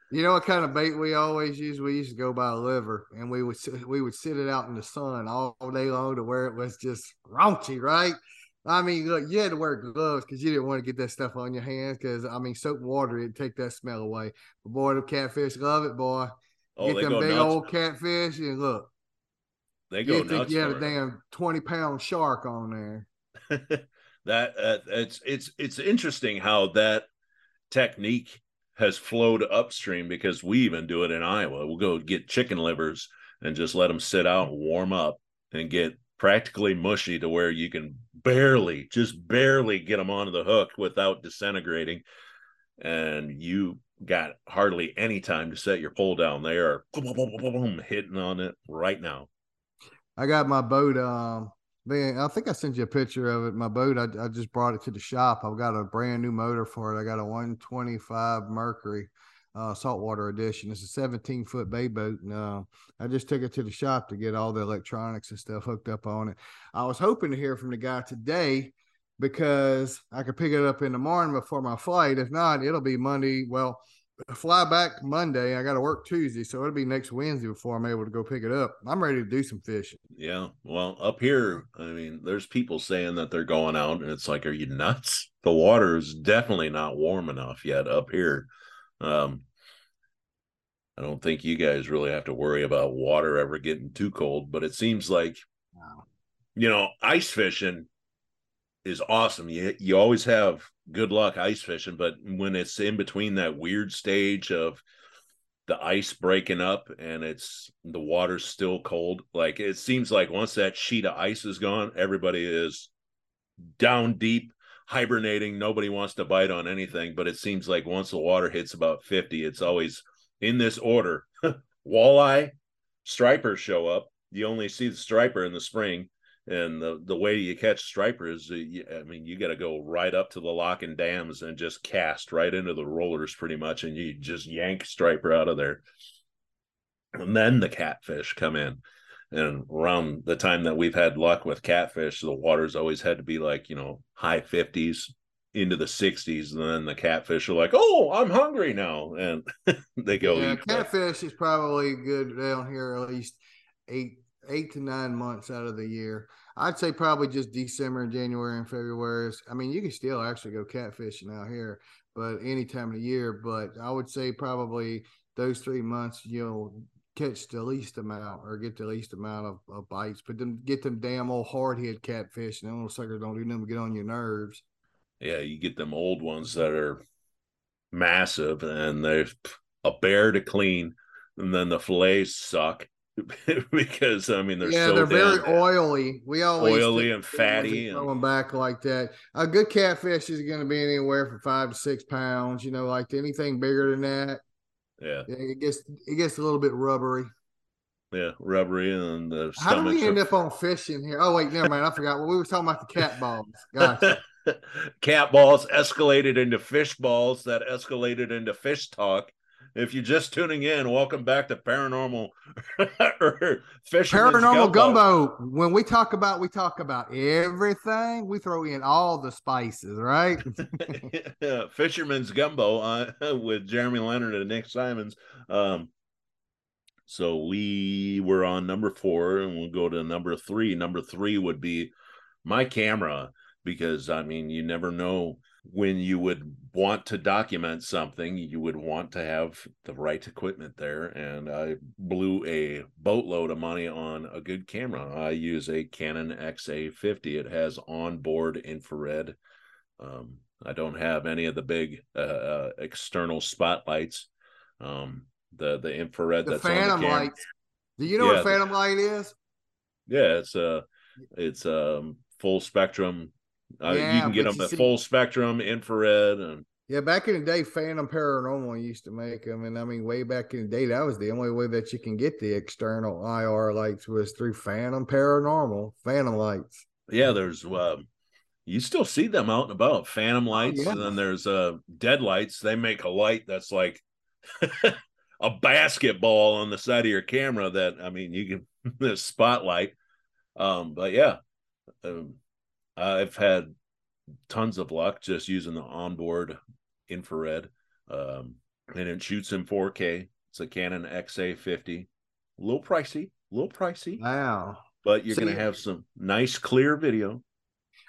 [0.10, 1.82] You know what kind of bait we always use?
[1.82, 4.70] We used to go by liver, and we would sit- we would sit it out
[4.70, 8.14] in the sun all day long to where it was just raunchy, right?
[8.66, 11.12] I mean, look, you had to wear gloves because you didn't want to get that
[11.12, 11.98] stuff on your hands.
[11.98, 14.32] Because I mean, soap and water it'd take that smell away.
[14.64, 16.28] But boy, the catfish love it, boy.
[16.76, 17.42] Oh, get them big nuts.
[17.42, 18.92] old catfish and look,
[19.90, 20.52] they you go think nuts.
[20.52, 23.08] you had a damn twenty pound shark on there.
[24.26, 27.04] that uh, it's it's it's interesting how that
[27.72, 28.42] technique
[28.78, 31.66] has flowed upstream because we even do it in Iowa.
[31.66, 33.10] We'll go get chicken livers
[33.42, 35.18] and just let them sit out and warm up
[35.52, 40.44] and get practically mushy to where you can barely, just barely get them onto the
[40.44, 42.02] hook without disintegrating.
[42.80, 46.44] And you got hardly any time to set your pole down.
[46.44, 49.28] They are boom, boom, boom, hitting on it right now.
[50.16, 50.98] I got my boat.
[50.98, 51.52] Um,
[51.88, 53.56] man, I think I sent you a picture of it.
[53.56, 53.98] My boat.
[53.98, 55.42] I, I just brought it to the shop.
[55.44, 57.02] I've got a brand new motor for it.
[57.02, 59.08] I got a 125 Mercury
[59.56, 60.70] uh, saltwater edition.
[60.70, 62.62] It's a 17 foot bay boat, and uh,
[63.00, 65.88] I just took it to the shop to get all the electronics and stuff hooked
[65.88, 66.38] up on it.
[66.74, 68.74] I was hoping to hear from the guy today
[69.20, 72.20] because I could pick it up in the morning before my flight.
[72.20, 73.46] If not, it'll be Monday.
[73.50, 73.80] Well,
[74.34, 75.56] fly back Monday.
[75.56, 78.24] I got to work Tuesday, so it'll be next Wednesday before I'm able to go
[78.24, 78.76] pick it up.
[78.86, 80.00] I'm ready to do some fishing.
[80.16, 80.48] Yeah.
[80.64, 84.46] Well, up here, I mean, there's people saying that they're going out, and it's like,
[84.46, 85.32] are you nuts?
[85.44, 88.48] The water is definitely not warm enough yet up here.
[89.00, 89.42] Um,
[90.98, 94.52] I don't think you guys really have to worry about water ever getting too cold,
[94.52, 95.38] but it seems like,
[96.56, 97.86] you know, ice fishing
[98.84, 99.48] is awesome.
[99.48, 103.92] You you always have good luck ice fishing, but when it's in between that weird
[103.92, 104.82] stage of
[105.68, 110.54] the ice breaking up and it's the water's still cold, like it seems like once
[110.56, 112.90] that sheet of ice is gone, everybody is
[113.78, 114.54] down deep
[114.88, 115.60] hibernating.
[115.60, 119.04] Nobody wants to bite on anything, but it seems like once the water hits about
[119.04, 120.04] 50, it's always
[120.40, 121.26] in this order.
[121.88, 122.52] Walleye,
[123.04, 124.08] stripers show up.
[124.32, 126.10] You only see the striper in the spring
[126.48, 129.56] and the the way you catch striper is uh, you- i mean you got to
[129.56, 133.36] go right up to the lock and dams and just cast right into the rollers
[133.36, 135.82] pretty much and you just yank striper out of there.
[137.14, 138.78] And then the catfish come in
[139.32, 143.24] and around the time that we've had luck with catfish the water's always had to
[143.24, 145.12] be like you know high 50s
[145.54, 149.44] into the 60s and then the catfish are like oh i'm hungry now and
[149.98, 153.36] they go yeah, catfish is probably good down here at least
[153.90, 156.28] eight eight to nine months out of the year.
[156.56, 159.30] I'd say probably just December and January and February.
[159.30, 161.80] Is, I mean, you can still actually go catfishing out here,
[162.16, 163.34] but any time of the year.
[163.34, 165.04] But I would say probably
[165.36, 166.82] those three months you'll
[167.16, 170.22] catch the least amount or get the least amount of, of bites.
[170.26, 173.62] But then get them damn old hardhead catfish, and them little suckers don't do nothing
[173.62, 174.64] but get on your nerves.
[175.20, 177.02] Yeah, you get them old ones that are
[177.92, 179.28] massive and they're
[179.84, 180.96] a bear to clean,
[181.38, 182.88] and then the fillets suck
[183.72, 186.22] because I mean they're yeah, so they're very oily.
[186.26, 189.12] We always oily and the ones that fatty and- them back like that.
[189.36, 192.64] A good catfish is going to be anywhere from five to six pounds.
[192.64, 194.40] You know, like anything bigger than that,
[195.02, 197.26] yeah, it gets it gets a little bit rubbery.
[198.14, 201.20] yeah, rubbery and the How do we end are- up on fishing here?
[201.20, 201.86] Oh wait, never mind.
[201.86, 202.20] I forgot.
[202.20, 203.48] Well, we were talking about the cat balls.
[203.74, 204.20] Gotcha.
[205.02, 209.32] cat balls escalated into fish balls that escalated into fish talk.
[209.78, 212.30] If you're just tuning in, welcome back to paranormal
[213.22, 215.36] or Paranormal gumbo.
[215.40, 218.28] When we talk about, we talk about everything.
[218.28, 220.42] We throw in all the spices, right?
[221.40, 225.16] yeah, Fisherman's Gumbo uh, with Jeremy Leonard and Nick Simons.
[225.48, 225.90] Um,
[227.06, 230.74] so we were on number four, and we'll go to number three.
[230.74, 231.92] Number three would be
[232.44, 233.30] my camera
[233.64, 235.38] because I mean, you never know
[235.72, 240.78] when you would want to document something, you would want to have the right equipment
[240.78, 241.06] there.
[241.08, 245.12] And I blew a boatload of money on a good camera.
[245.12, 247.40] I use a Canon XA50.
[247.40, 249.34] It has onboard infrared.
[250.00, 254.30] Um, I don't have any of the big uh, uh, external spotlights.
[254.80, 255.24] Um,
[255.56, 257.24] the the infrared The that's on phantom the camera.
[257.24, 257.46] lights.
[257.98, 259.34] Do you know Yeah, what phantom light is?
[260.08, 260.84] Yeah, it's a
[261.36, 263.32] it's a full spectrum.
[263.84, 267.46] Uh, you can get them at see- full spectrum, infrared, and Yeah, back in the
[267.46, 270.86] day, Phantom Paranormal used to make them, and I mean, way back in the day,
[270.86, 274.54] that was the only way that you can get the external IR lights was through
[274.54, 276.86] Phantom Paranormal, Phantom lights.
[277.12, 278.08] yeah, there's um,
[278.66, 280.08] you still see them out and about.
[280.08, 280.92] Phantom lights, yeah.
[280.92, 282.60] and then there's uh dead lights.
[282.60, 284.02] They make a light that's like
[285.42, 287.70] a basketball on the side of your camera.
[287.70, 288.48] That I mean, you
[288.84, 289.94] can the spotlight.
[290.58, 291.38] Um, but yeah,
[292.04, 292.36] um,
[292.98, 293.74] I've had
[294.50, 296.58] tons of luck just using the onboard
[297.10, 297.70] infrared.
[298.10, 298.56] Um,
[298.96, 300.28] and it shoots in 4K.
[300.52, 302.08] It's a Canon XA50.
[302.60, 304.78] A little pricey, a little pricey, Wow.
[305.06, 307.42] but you're So going you- to have some nice clear video.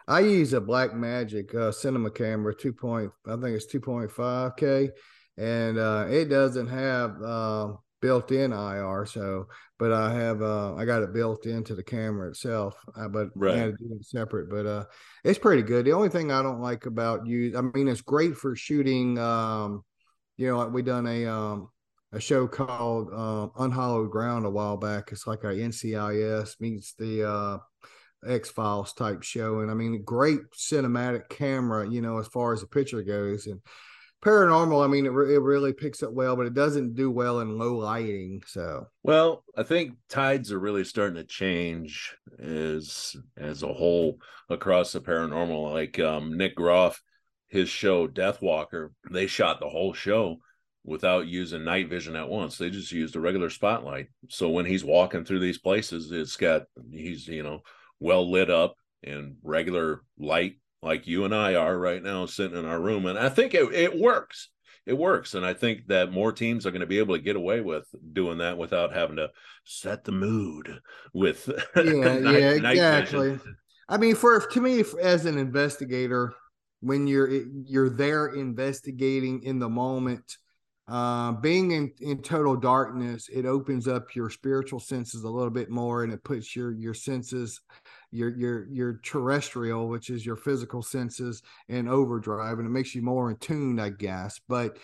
[0.06, 4.56] I use a Blackmagic uh, cinema camera, two point, I think it's two point five
[4.56, 4.90] k,
[5.36, 9.06] and uh, it doesn't have uh, built-in IR.
[9.06, 12.76] So, but I have uh, I got it built into the camera itself.
[12.96, 13.54] Uh, but Right.
[13.54, 14.50] I had to do it separate.
[14.50, 14.84] But uh,
[15.24, 15.84] it's pretty good.
[15.84, 19.18] The only thing I don't like about you, I mean, it's great for shooting.
[19.18, 19.84] Um,
[20.36, 21.68] you know, like we done a um
[22.12, 25.10] a show called uh, Unhollowed Ground a while back.
[25.12, 27.58] It's like a NCIS meets the uh
[28.26, 31.88] X Files type show, and I mean, great cinematic camera.
[31.88, 33.60] You know, as far as the picture goes, and
[34.24, 34.84] paranormal.
[34.84, 37.58] I mean, it, re- it really picks up well, but it doesn't do well in
[37.58, 38.42] low lighting.
[38.46, 44.92] So Well, I think tides are really starting to change as as a whole across
[44.92, 45.72] the paranormal.
[45.72, 47.00] Like um, Nick Groff,
[47.48, 50.38] his show Deathwalker, they shot the whole show
[50.84, 52.56] without using night vision at once.
[52.56, 54.08] They just used a regular spotlight.
[54.28, 57.60] So when he's walking through these places, it's got he's you know
[58.00, 62.64] well lit up and regular light like you and I are right now sitting in
[62.64, 63.06] our room.
[63.06, 64.48] And I think it, it works.
[64.86, 65.34] It works.
[65.34, 67.86] And I think that more teams are going to be able to get away with
[68.12, 69.30] doing that without having to
[69.64, 70.80] set the mood
[71.12, 73.30] with yeah, night- yeah, night exactly.
[73.32, 73.56] vision.
[73.88, 76.34] I mean, for to me, as an investigator,
[76.80, 77.30] when you're
[77.66, 80.36] you're there investigating in the moment,
[80.88, 85.70] uh, being in, in total darkness, it opens up your spiritual senses a little bit
[85.70, 87.60] more, and it puts your your senses,
[88.10, 93.02] your your your terrestrial, which is your physical senses, in overdrive, and it makes you
[93.02, 94.40] more in tune, I guess.
[94.48, 94.78] But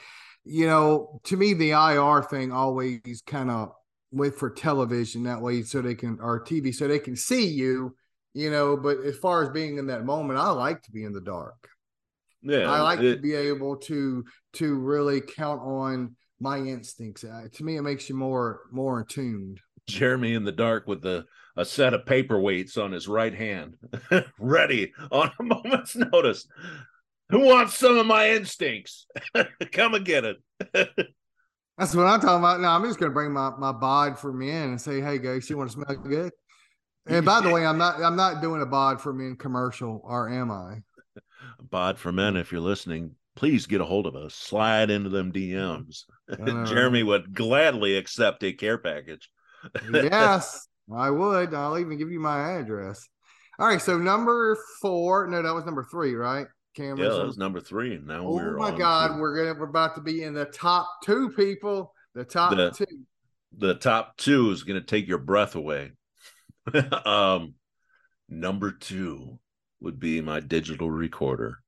[0.45, 3.73] you know, to me, the IR thing always kind of
[4.13, 7.97] wait for television that way, so they can or TV, so they can see you.
[8.35, 11.13] You know, but as far as being in that moment, I like to be in
[11.13, 11.69] the dark.
[12.43, 12.71] Yeah.
[12.71, 17.25] I like to be able to to really count on my instincts.
[17.25, 19.61] Uh, to me, it makes you more more attuned.
[19.89, 21.25] Jeremy in the dark with the
[21.57, 23.77] a set of paperweights on his right hand,
[24.39, 26.47] ready on a moment's notice.
[27.31, 29.07] Who wants some of my instincts?
[29.73, 30.37] Come and get it.
[31.79, 32.61] That's what I'm talking about.
[32.61, 35.57] Now I'm just gonna bring my my bod for men and say, "Hey guys, you
[35.57, 36.33] want to smell good?"
[37.07, 40.29] And by the way, I'm not I'm not doing a bod for men commercial, or
[40.29, 40.83] am I?
[41.71, 44.35] Bod for men, if you're listening, please get a hold of us.
[44.35, 46.05] Slide into them DMs.
[46.31, 49.29] Uh, Jeremy would gladly accept a care package.
[49.93, 51.55] yes, I would.
[51.55, 53.07] I'll even give you my address.
[53.59, 55.27] All right, so number four.
[55.29, 56.47] No, that was number three, right?
[56.77, 57.95] Yeah, that was number three.
[57.95, 60.35] And now Oh we're Oh my God, to we're gonna we're about to be in
[60.35, 61.95] the top two people.
[62.15, 62.87] The top The- two.
[63.57, 65.93] the top two is going to take your breath away.
[67.07, 67.55] um,
[68.29, 69.39] number two
[69.81, 71.59] would be my digital recorder.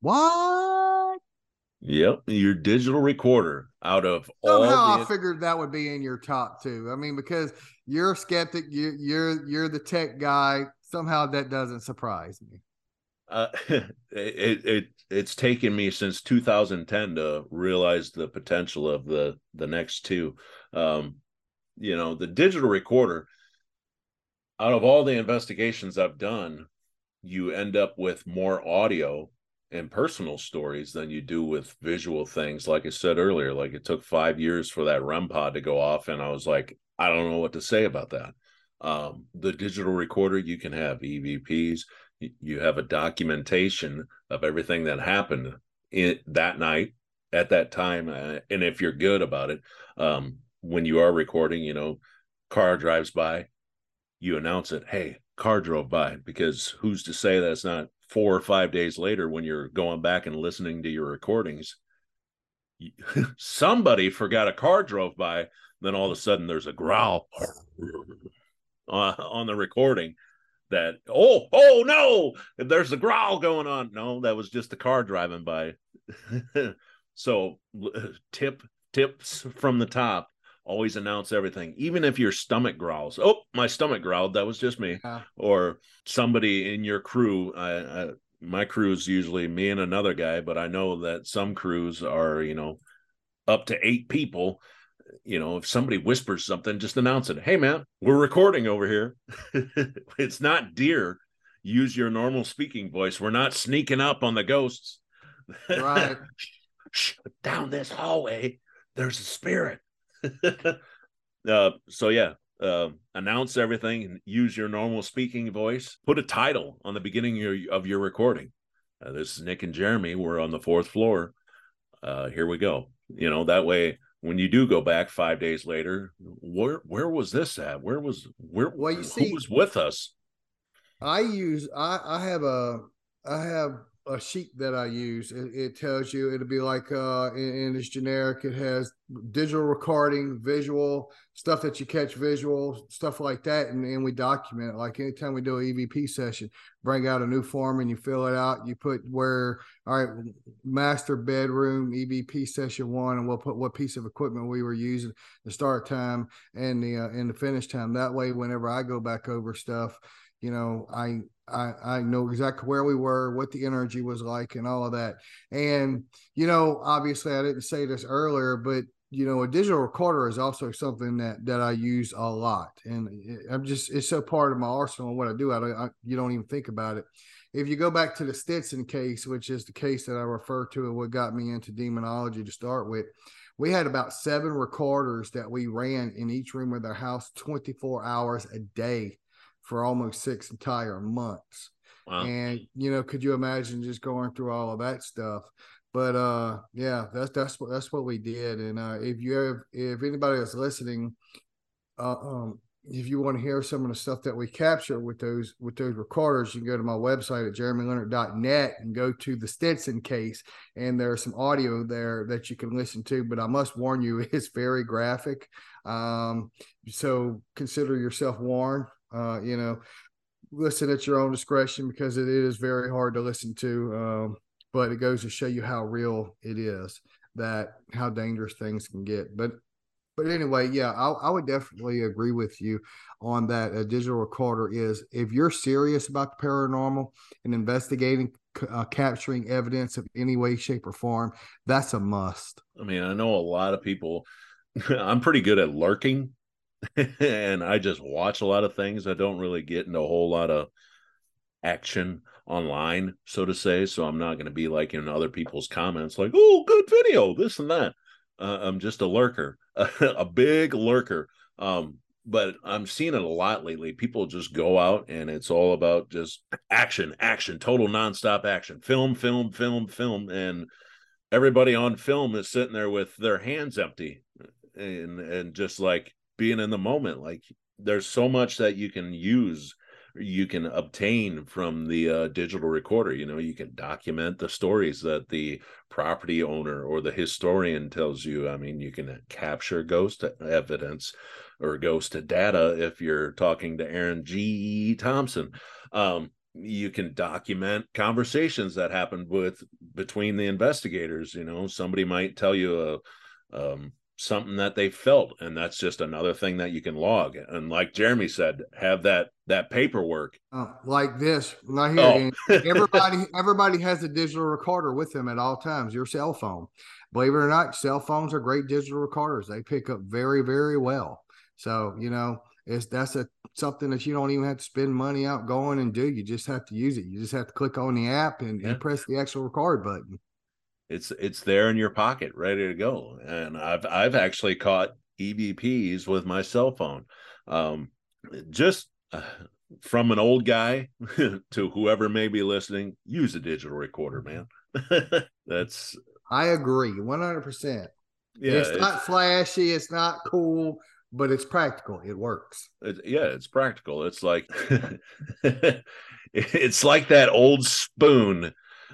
[0.00, 0.71] What?
[1.84, 6.00] Yep, your digital recorder out of all Somehow the I figured that would be in
[6.00, 6.88] your top two.
[6.92, 7.52] I mean, because
[7.86, 10.66] you're a skeptic, you, you're you're the tech guy.
[10.82, 12.60] Somehow that doesn't surprise me.
[13.28, 13.48] uh,
[14.12, 20.06] it it it's taken me since 2010 to realize the potential of the the next
[20.06, 20.36] two.
[20.72, 21.16] Um,
[21.78, 23.26] you know, the digital recorder.
[24.60, 26.66] Out of all the investigations I've done,
[27.24, 29.30] you end up with more audio
[29.72, 32.68] and personal stories than you do with visual things.
[32.68, 35.80] Like I said earlier, like it took five years for that REM pod to go
[35.80, 38.34] off, and I was like, I don't know what to say about that.
[38.80, 41.80] Um, the digital recorder, you can have EVPs,
[42.20, 45.54] you have a documentation of everything that happened
[45.90, 46.94] in that night
[47.32, 49.60] at that time, uh, and if you're good about it,
[49.96, 51.98] um, when you are recording, you know,
[52.50, 53.46] car drives by,
[54.20, 58.40] you announce it, hey, car drove by, because who's to say that's not four or
[58.40, 61.76] five days later when you're going back and listening to your recordings
[63.36, 65.46] somebody forgot a car drove by
[65.80, 67.28] then all of a sudden there's a growl
[68.88, 70.14] on the recording
[70.72, 73.90] that oh oh no there's a growl going on.
[73.92, 75.74] No that was just the car driving by.
[77.14, 77.58] So
[78.32, 78.62] tip
[78.94, 80.30] tips from the top
[80.64, 83.18] always announce everything even if your stomach growls.
[83.20, 84.98] Oh my stomach growled that was just me.
[85.04, 85.22] Yeah.
[85.36, 90.40] or somebody in your crew I, I my crew is usually me and another guy
[90.40, 92.80] but i know that some crews are you know
[93.48, 94.60] up to eight people.
[95.24, 97.40] You know if somebody whispers something just announce it.
[97.42, 99.16] Hey man we're recording over here.
[100.18, 101.18] It's not deer
[101.64, 103.20] use your normal speaking voice.
[103.20, 105.00] We're not sneaking up on the ghosts.
[105.68, 106.16] Right.
[107.42, 108.58] Down this hallway
[108.96, 109.80] there's a spirit
[111.48, 115.96] uh so yeah uh, announce everything and use your normal speaking voice.
[116.06, 118.52] Put a title on the beginning of your, of your recording.
[119.04, 120.14] Uh, this is nick and jeremy.
[120.14, 121.32] We're on the fourth floor.
[122.04, 122.90] Uh here we go.
[123.08, 127.32] You know that way when you do go back five days later where where was
[127.32, 127.82] this at?
[127.82, 130.14] Where was where Well, you who see- was with us?
[131.00, 132.78] I use I I have a
[133.26, 133.72] I have
[134.06, 135.30] a sheet that I use.
[135.30, 138.44] It, it tells you it'll be like uh in this generic.
[138.44, 138.92] It has
[139.30, 144.74] digital recording, visual stuff that you catch visual stuff like that, and, and we document
[144.74, 144.76] it.
[144.76, 146.50] Like anytime we do an EVP session,
[146.82, 148.66] bring out a new form and you fill it out.
[148.66, 150.24] You put where all right,
[150.64, 155.12] master bedroom EVP session one, and we'll put what piece of equipment we were using,
[155.44, 157.94] the start time and the uh, and the finish time.
[157.94, 159.96] That way, whenever I go back over stuff
[160.42, 164.54] you know i I, I know exactly where we were, what the energy was like,
[164.54, 165.16] and all of that.
[165.50, 170.26] And, you know, obviously, I didn't say this earlier, but you know, a digital recorder
[170.26, 173.08] is also something that that I use a lot, and
[173.50, 175.52] I'm just it's so part of my arsenal and what I do.
[175.52, 177.04] I, I you don't even think about it.
[177.52, 180.64] If you go back to the Stetson case, which is the case that I refer
[180.68, 183.04] to and what got me into demonology to start with,
[183.58, 188.06] we had about seven recorders that we ran in each room of their house 24
[188.06, 189.18] hours a day
[189.62, 191.70] for almost six entire months.
[192.06, 192.24] Wow.
[192.24, 195.44] And you know, could you imagine just going through all of that stuff?
[195.92, 198.58] But uh yeah, that's that's what that's what we did.
[198.58, 201.14] And uh if you have if anybody is listening,
[201.98, 205.18] uh um if you want to hear some of the stuff that we capture with
[205.18, 209.36] those with those recorders, you can go to my website at jeremyleonard.net and go to
[209.36, 210.42] the Stetson case,
[210.74, 213.22] and there's some audio there that you can listen to.
[213.22, 215.48] But I must warn you, it's very graphic.
[215.84, 216.50] Um,
[216.88, 218.86] so consider yourself warned.
[219.12, 219.80] Uh, you know,
[220.50, 223.94] listen at your own discretion because it is very hard to listen to.
[223.94, 224.36] Um,
[224.72, 227.00] but it goes to show you how real it is
[227.34, 229.36] that how dangerous things can get.
[229.36, 229.52] But
[230.16, 232.80] but anyway, yeah, I, I would definitely agree with you
[233.22, 233.72] on that.
[233.72, 237.06] A digital recorder is if you're serious about the paranormal
[237.46, 238.30] and investigating,
[238.68, 241.32] uh, capturing evidence of any way, shape, or form,
[241.64, 242.60] that's a must.
[242.78, 244.26] I mean, I know a lot of people.
[244.90, 246.30] I'm pretty good at lurking
[247.20, 249.06] and I just watch a lot of things.
[249.06, 250.68] I don't really get into a whole lot of
[251.62, 253.86] action online, so to say.
[253.86, 257.34] So I'm not going to be like in other people's comments, like, oh, good video,
[257.34, 257.94] this and that.
[258.38, 261.28] Uh, I'm just a lurker, a big lurker.
[261.58, 263.92] Um, but I'm seeing it a lot lately.
[263.92, 269.14] People just go out and it's all about just action, action, total nonstop action, film,
[269.14, 270.28] film, film, film.
[270.28, 270.66] And
[271.32, 274.22] everybody on film is sitting there with their hands empty
[274.76, 277.42] and and just like being in the moment like
[277.78, 279.74] there's so much that you can use
[280.14, 285.00] you can obtain from the uh, digital recorder you know you can document the stories
[285.00, 285.60] that the
[285.92, 288.48] property owner or the historian tells you.
[288.48, 291.12] I mean you can capture ghost evidence
[291.60, 294.96] or ghost data if you're talking to aaron g.
[294.96, 295.52] Thompson.
[295.92, 299.62] Um, you can document conversations that happened with
[299.94, 303.00] between the investigators you know somebody might tell you
[303.52, 307.36] a um, something that they felt and that's just another thing that you can log.
[307.36, 310.38] And like jeremy said have that that paperwork.
[310.52, 312.54] Oh, like this not here oh.
[312.64, 316.66] everybody everybody has a digital recorder with them at all times your cell phone.
[317.12, 319.48] Believe it or not cell phones are great digital recorders.
[319.48, 321.24] They pick up very very well.
[321.56, 325.26] So you know it's that's a something that you don't even have to spend money
[325.26, 326.08] out going and do.
[326.08, 327.06] You just have to use it.
[327.06, 328.70] You just have to click on the app and, yeah.
[328.70, 330.18] and press the actual record button
[330.92, 333.18] it's it's there in your pocket, ready to go.
[333.24, 334.90] And I've I've actually caught
[335.20, 337.06] EVPs with my cell phone.
[337.48, 337.90] Um,
[338.50, 339.22] just uh,
[339.80, 344.46] from an old guy to whoever may be listening, use a digital recorder, man.
[345.46, 345.96] That's
[346.30, 347.88] I agree, one hundred percent.
[348.38, 350.78] Yeah, it's, it's not flashy, it's not cool,
[351.12, 352.00] but it's practical.
[352.04, 352.70] It works.
[352.80, 354.04] It, yeah, it's practical.
[354.04, 354.48] It's like
[356.32, 358.52] it's like that old spoon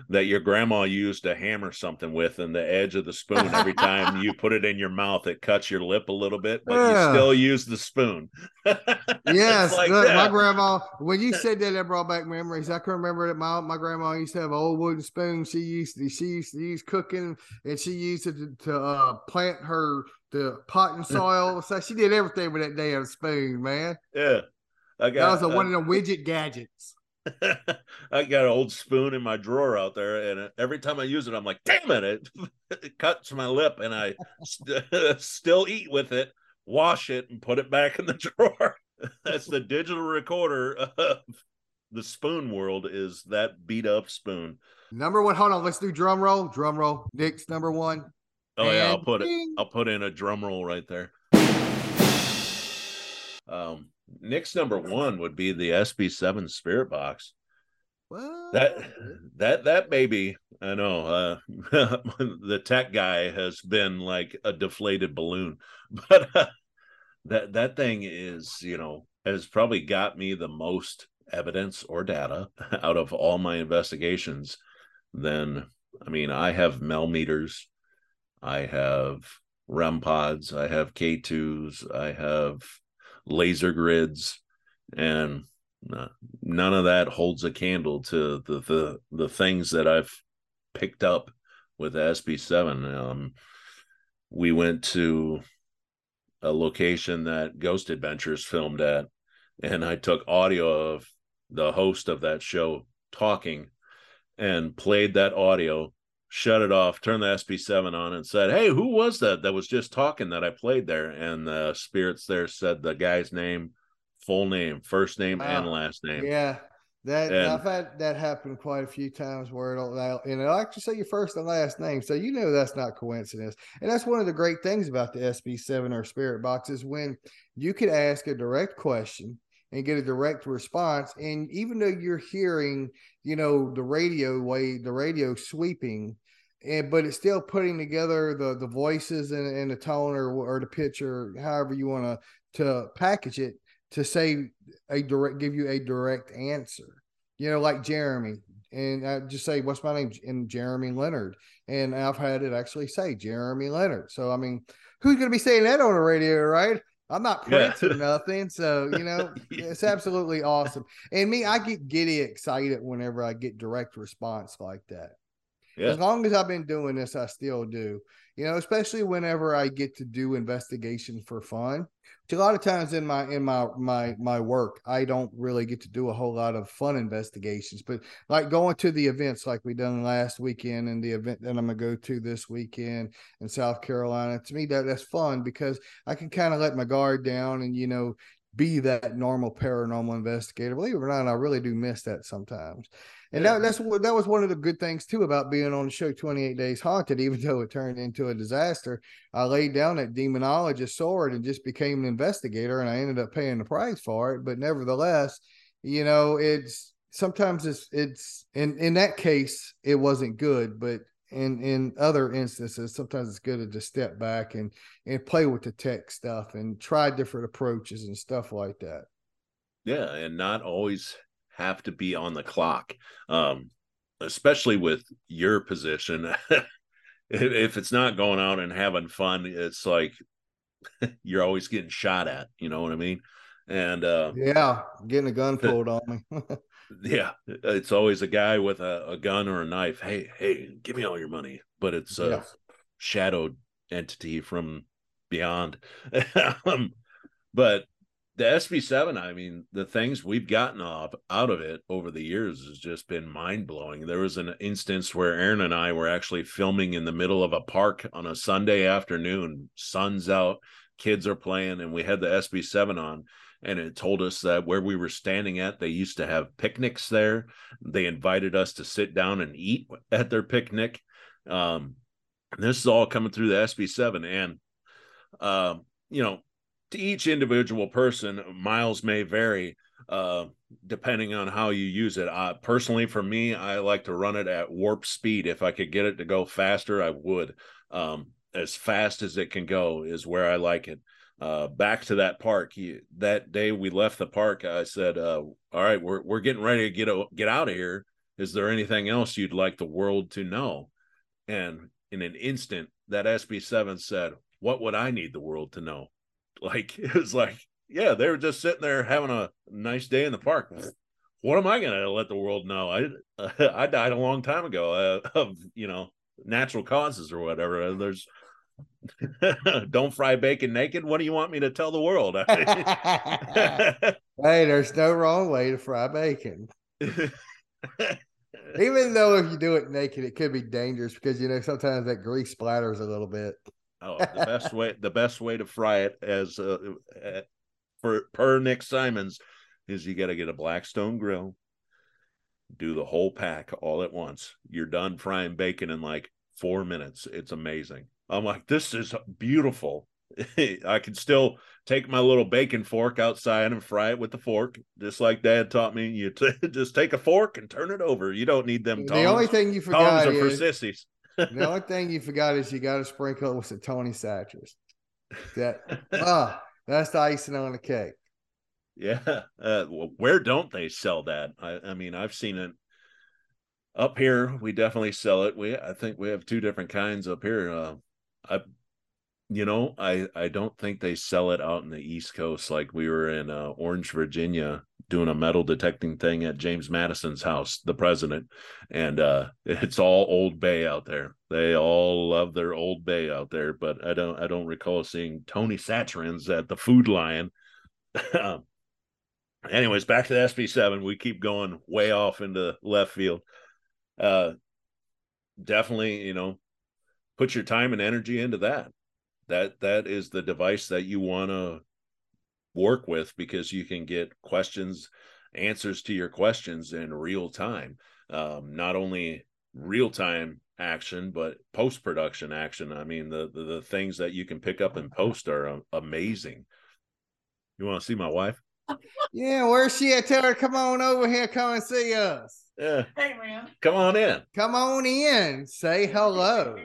[0.09, 3.74] that your grandma used to hammer something with, and the edge of the spoon every
[3.74, 6.74] time you put it in your mouth, it cuts your lip a little bit, but
[6.74, 7.09] yeah.
[7.09, 8.28] you still use the spoon.
[9.26, 10.80] yes, like look, my grandma.
[10.99, 12.70] When you said that, that brought back memories.
[12.70, 15.44] I can remember that my my grandma used to have an old wooden spoon.
[15.44, 19.14] She used to, she used to use cooking, and she used it to, to uh,
[19.28, 21.62] plant her the pot and soil.
[21.62, 23.96] so she did everything with that damn spoon, man.
[24.14, 24.40] Yeah.
[25.01, 26.94] I got, that was a, uh, one of the widget gadgets.
[28.12, 31.26] I got an old spoon in my drawer out there, and every time I use
[31.29, 32.29] it, I'm like, "Damn it!" It,
[32.70, 34.14] it cuts my lip, and I
[34.45, 34.85] st-
[35.20, 36.33] still eat with it,
[36.66, 38.76] wash it, and put it back in the drawer.
[39.24, 41.18] That's the digital recorder of
[41.93, 42.87] the spoon world.
[42.91, 44.59] Is that beat up spoon?
[44.91, 45.35] Number one.
[45.35, 45.64] Hold on.
[45.64, 46.49] Let's do drum roll.
[46.49, 47.07] Drum roll.
[47.12, 48.05] Nick's number one.
[48.57, 49.55] Oh and yeah, I'll put ding.
[49.57, 49.61] it.
[49.61, 51.12] I'll put in a drum roll right there.
[53.49, 53.89] Um,
[54.21, 57.33] Nick's number one would be the SB7 Spirit Box.
[58.09, 58.53] What?
[58.55, 58.91] That
[59.37, 61.07] that that baby, I know.
[61.07, 61.39] Uh,
[61.71, 65.59] the tech guy has been like a deflated balloon,
[66.09, 66.47] but uh,
[67.27, 72.49] that that thing is, you know, has probably got me the most evidence or data
[72.83, 74.57] out of all my investigations,
[75.13, 75.67] then
[76.05, 77.69] I mean, I have Mel meters,
[78.43, 79.21] I have
[79.67, 82.63] REM pods, I have K2s, I have
[83.29, 84.41] laser grids,
[84.97, 85.45] and
[86.43, 90.12] none of that holds a candle to the the the things that I've
[90.74, 91.31] picked up
[91.79, 92.95] with the SB7.
[92.95, 93.35] Um,
[94.31, 95.41] we went to
[96.43, 99.07] a location that Ghost Adventures filmed at,
[99.62, 101.07] and I took audio of
[101.51, 103.68] the host of that show talking
[104.37, 105.93] and played that audio,
[106.29, 109.66] shut it off, turned the SB7 on, and said, Hey, who was that that was
[109.66, 111.11] just talking that I played there?
[111.11, 113.70] And the spirits there said the guy's name,
[114.26, 115.47] full name, first name, wow.
[115.47, 116.24] and last name.
[116.24, 116.59] Yeah.
[117.05, 120.83] That and, I've had that happen quite a few times where it'll and it'll actually
[120.83, 123.55] say your first and last name, so you know that's not coincidence.
[123.81, 127.16] And that's one of the great things about the SB7 or Spirit Box is when
[127.55, 129.39] you could ask a direct question
[129.73, 131.12] and get a direct response.
[131.19, 132.91] And even though you're hearing,
[133.23, 136.16] you know, the radio way, the radio sweeping,
[136.64, 140.61] and but it's still putting together the the voices and, and the tone or or
[140.61, 142.19] the pitch or however you want to
[142.55, 143.55] to package it
[143.91, 144.51] to say
[144.91, 147.03] a direct give you a direct answer.
[147.39, 148.35] You know, like Jeremy.
[148.71, 150.11] And I just say, what's my name?
[150.25, 151.37] And Jeremy Leonard.
[151.69, 154.11] And I've had it actually say Jeremy Leonard.
[154.11, 154.64] So I mean,
[155.01, 156.81] who's gonna be saying that on the radio, right?
[157.11, 157.91] I'm not Prince yeah.
[157.91, 158.51] or nothing.
[158.51, 160.85] So, you know, it's absolutely awesome.
[161.11, 165.13] And me, I get giddy excited whenever I get direct response like that.
[165.77, 165.89] Yeah.
[165.89, 168.01] As long as I've been doing this, I still do.
[168.39, 171.89] You know, especially whenever I get to do investigations for fun.
[172.30, 175.80] A lot of times in my in my my my work, I don't really get
[175.80, 177.82] to do a whole lot of fun investigations.
[177.82, 181.49] But like going to the events like we done last weekend and the event that
[181.49, 185.80] I'm gonna go to this weekend in South Carolina, to me that that's fun because
[186.07, 188.14] I can kind of let my guard down and you know
[188.57, 190.74] be that normal paranormal investigator.
[190.74, 192.88] Believe it or not, I really do miss that sometimes.
[193.32, 193.55] And yeah.
[193.55, 196.12] that, that's that was one of the good things too about being on the show
[196.12, 199.01] 28 Days Haunted, even though it turned into a disaster.
[199.34, 203.32] I laid down that demonologist sword and just became an investigator, and I ended up
[203.32, 204.44] paying the price for it.
[204.44, 205.38] But nevertheless,
[205.82, 211.01] you know, it's sometimes it's it's in in that case it wasn't good, but
[211.31, 214.72] in in other instances, sometimes it's good to just step back and
[215.07, 219.05] and play with the tech stuff and try different approaches and stuff like that.
[219.85, 221.16] Yeah, and not always
[221.57, 222.95] have to be on the clock,
[223.29, 223.70] um,
[224.20, 226.35] especially with your position.
[227.31, 230.12] if it's not going out and having fun, it's like
[231.22, 232.49] you're always getting shot at.
[232.59, 233.20] You know what I mean?
[233.68, 236.41] And uh, yeah, getting a gun pulled on me.
[237.03, 240.01] yeah, it's always a guy with a, a, gun or a knife.
[240.01, 241.61] Hey, hey, give me all your money.
[241.80, 242.43] But it's a yeah.
[242.97, 243.57] shadowed
[243.91, 244.84] entity from
[245.30, 245.78] beyond.
[246.66, 246.93] um,
[247.55, 247.84] but
[248.36, 252.66] the SB7, I mean, the things we've gotten off out of it over the years
[252.68, 254.07] has just been mind blowing.
[254.07, 257.53] There was an instance where Aaron and I were actually filming in the middle of
[257.53, 260.59] a park on a Sunday afternoon, sun's out,
[260.99, 263.24] kids are playing, and we had the SB7 on.
[263.63, 267.09] And it told us that where we were standing at, they used to have picnics
[267.09, 267.47] there.
[267.85, 271.01] They invited us to sit down and eat at their picnic.
[271.49, 271.97] Um,
[272.57, 274.25] this is all coming through the SB7.
[274.25, 274.59] And,
[275.41, 275.77] uh,
[276.09, 276.39] you know,
[276.93, 279.77] to each individual person, miles may vary
[280.09, 280.47] uh,
[280.87, 282.29] depending on how you use it.
[282.63, 285.47] Personally, for me, I like to run it at warp speed.
[285.47, 287.55] If I could get it to go faster, I would.
[287.91, 291.01] Um, as fast as it can go is where I like it.
[291.41, 292.72] Uh, back to that park.
[292.72, 296.62] He, that day we left the park, I said, uh, "All right, we're we're getting
[296.62, 298.05] ready to get get out of here.
[298.39, 300.91] Is there anything else you'd like the world to know?"
[301.47, 306.09] And in an instant, that SB7 said, "What would I need the world to know?"
[306.61, 307.57] Like it was like,
[307.89, 310.72] yeah, they were just sitting there having a nice day in the park.
[311.41, 312.91] What am I going to let the world know?
[312.91, 313.07] I
[313.39, 316.09] uh, I died a long time ago uh, of you know
[316.45, 317.95] natural causes or whatever.
[317.95, 318.26] There's
[319.91, 321.05] don't fry bacon naked.
[321.05, 322.37] What do you want me to tell the world?
[322.49, 326.68] hey, there's no wrong way to fry bacon.
[327.01, 327.33] Even
[329.14, 332.22] though if you do it naked, it could be dangerous because you know sometimes that
[332.22, 333.55] grease splatters a little bit.
[334.01, 336.79] Oh, the best way the best way to fry it as uh,
[337.24, 337.41] uh,
[338.01, 339.39] for per Nick Simons
[339.87, 341.55] is you got to get a Blackstone grill,
[342.76, 344.55] do the whole pack all at once.
[344.68, 347.26] You're done frying bacon in like four minutes.
[347.31, 348.07] It's amazing.
[348.29, 350.07] I'm like, this is beautiful.
[350.87, 351.57] I can still
[351.87, 355.70] take my little bacon fork outside and fry it with the fork, just like Dad
[355.70, 356.09] taught me.
[356.09, 358.33] You t- just take a fork and turn it over.
[358.33, 359.07] You don't need them.
[359.07, 359.20] Tongs.
[359.20, 361.07] The only thing you forgot tongs are for sissies
[361.39, 364.76] the only thing you forgot is you got to sprinkle it with some Tony Chachere's.
[365.57, 365.81] That
[366.12, 368.14] ah, that's the icing on the cake.
[368.97, 369.43] Yeah.
[369.61, 371.51] Uh, where don't they sell that?
[371.61, 372.72] I, I mean, I've seen it
[373.95, 374.57] up here.
[374.61, 375.57] We definitely sell it.
[375.57, 377.70] We I think we have two different kinds up here.
[377.70, 377.95] Uh,
[378.49, 378.61] I
[379.51, 382.92] you know, I I don't think they sell it out in the East Coast like
[382.92, 387.80] we were in uh, Orange, Virginia, doing a metal detecting thing at James Madison's house,
[387.84, 388.49] the president,
[388.90, 391.34] and uh, it's all Old Bay out there.
[391.49, 395.44] They all love their Old Bay out there, but I don't I don't recall seeing
[395.46, 397.51] Tony Chachere's at the Food Lion.
[399.70, 401.03] Anyways, back to the SB7.
[401.03, 403.40] We keep going way off into left field.
[404.20, 404.53] Uh,
[405.62, 406.59] definitely, you know,
[407.39, 408.91] put your time and energy into that.
[409.47, 411.80] That that is the device that you want to
[412.74, 415.09] work with because you can get questions
[415.55, 417.97] answers to your questions in real time.
[418.28, 422.93] Um, not only real time action but post production action.
[422.93, 425.78] I mean the, the, the things that you can pick up and post are uh,
[425.93, 426.66] amazing.
[427.78, 428.61] You want to see my wife?
[429.32, 430.26] Yeah where's she at?
[430.26, 432.64] Tell her come on over here come and see us.
[432.78, 433.05] Yeah.
[433.16, 433.68] Hey, man.
[433.80, 434.43] come on in.
[434.55, 435.66] Come on in.
[435.66, 436.76] Say hello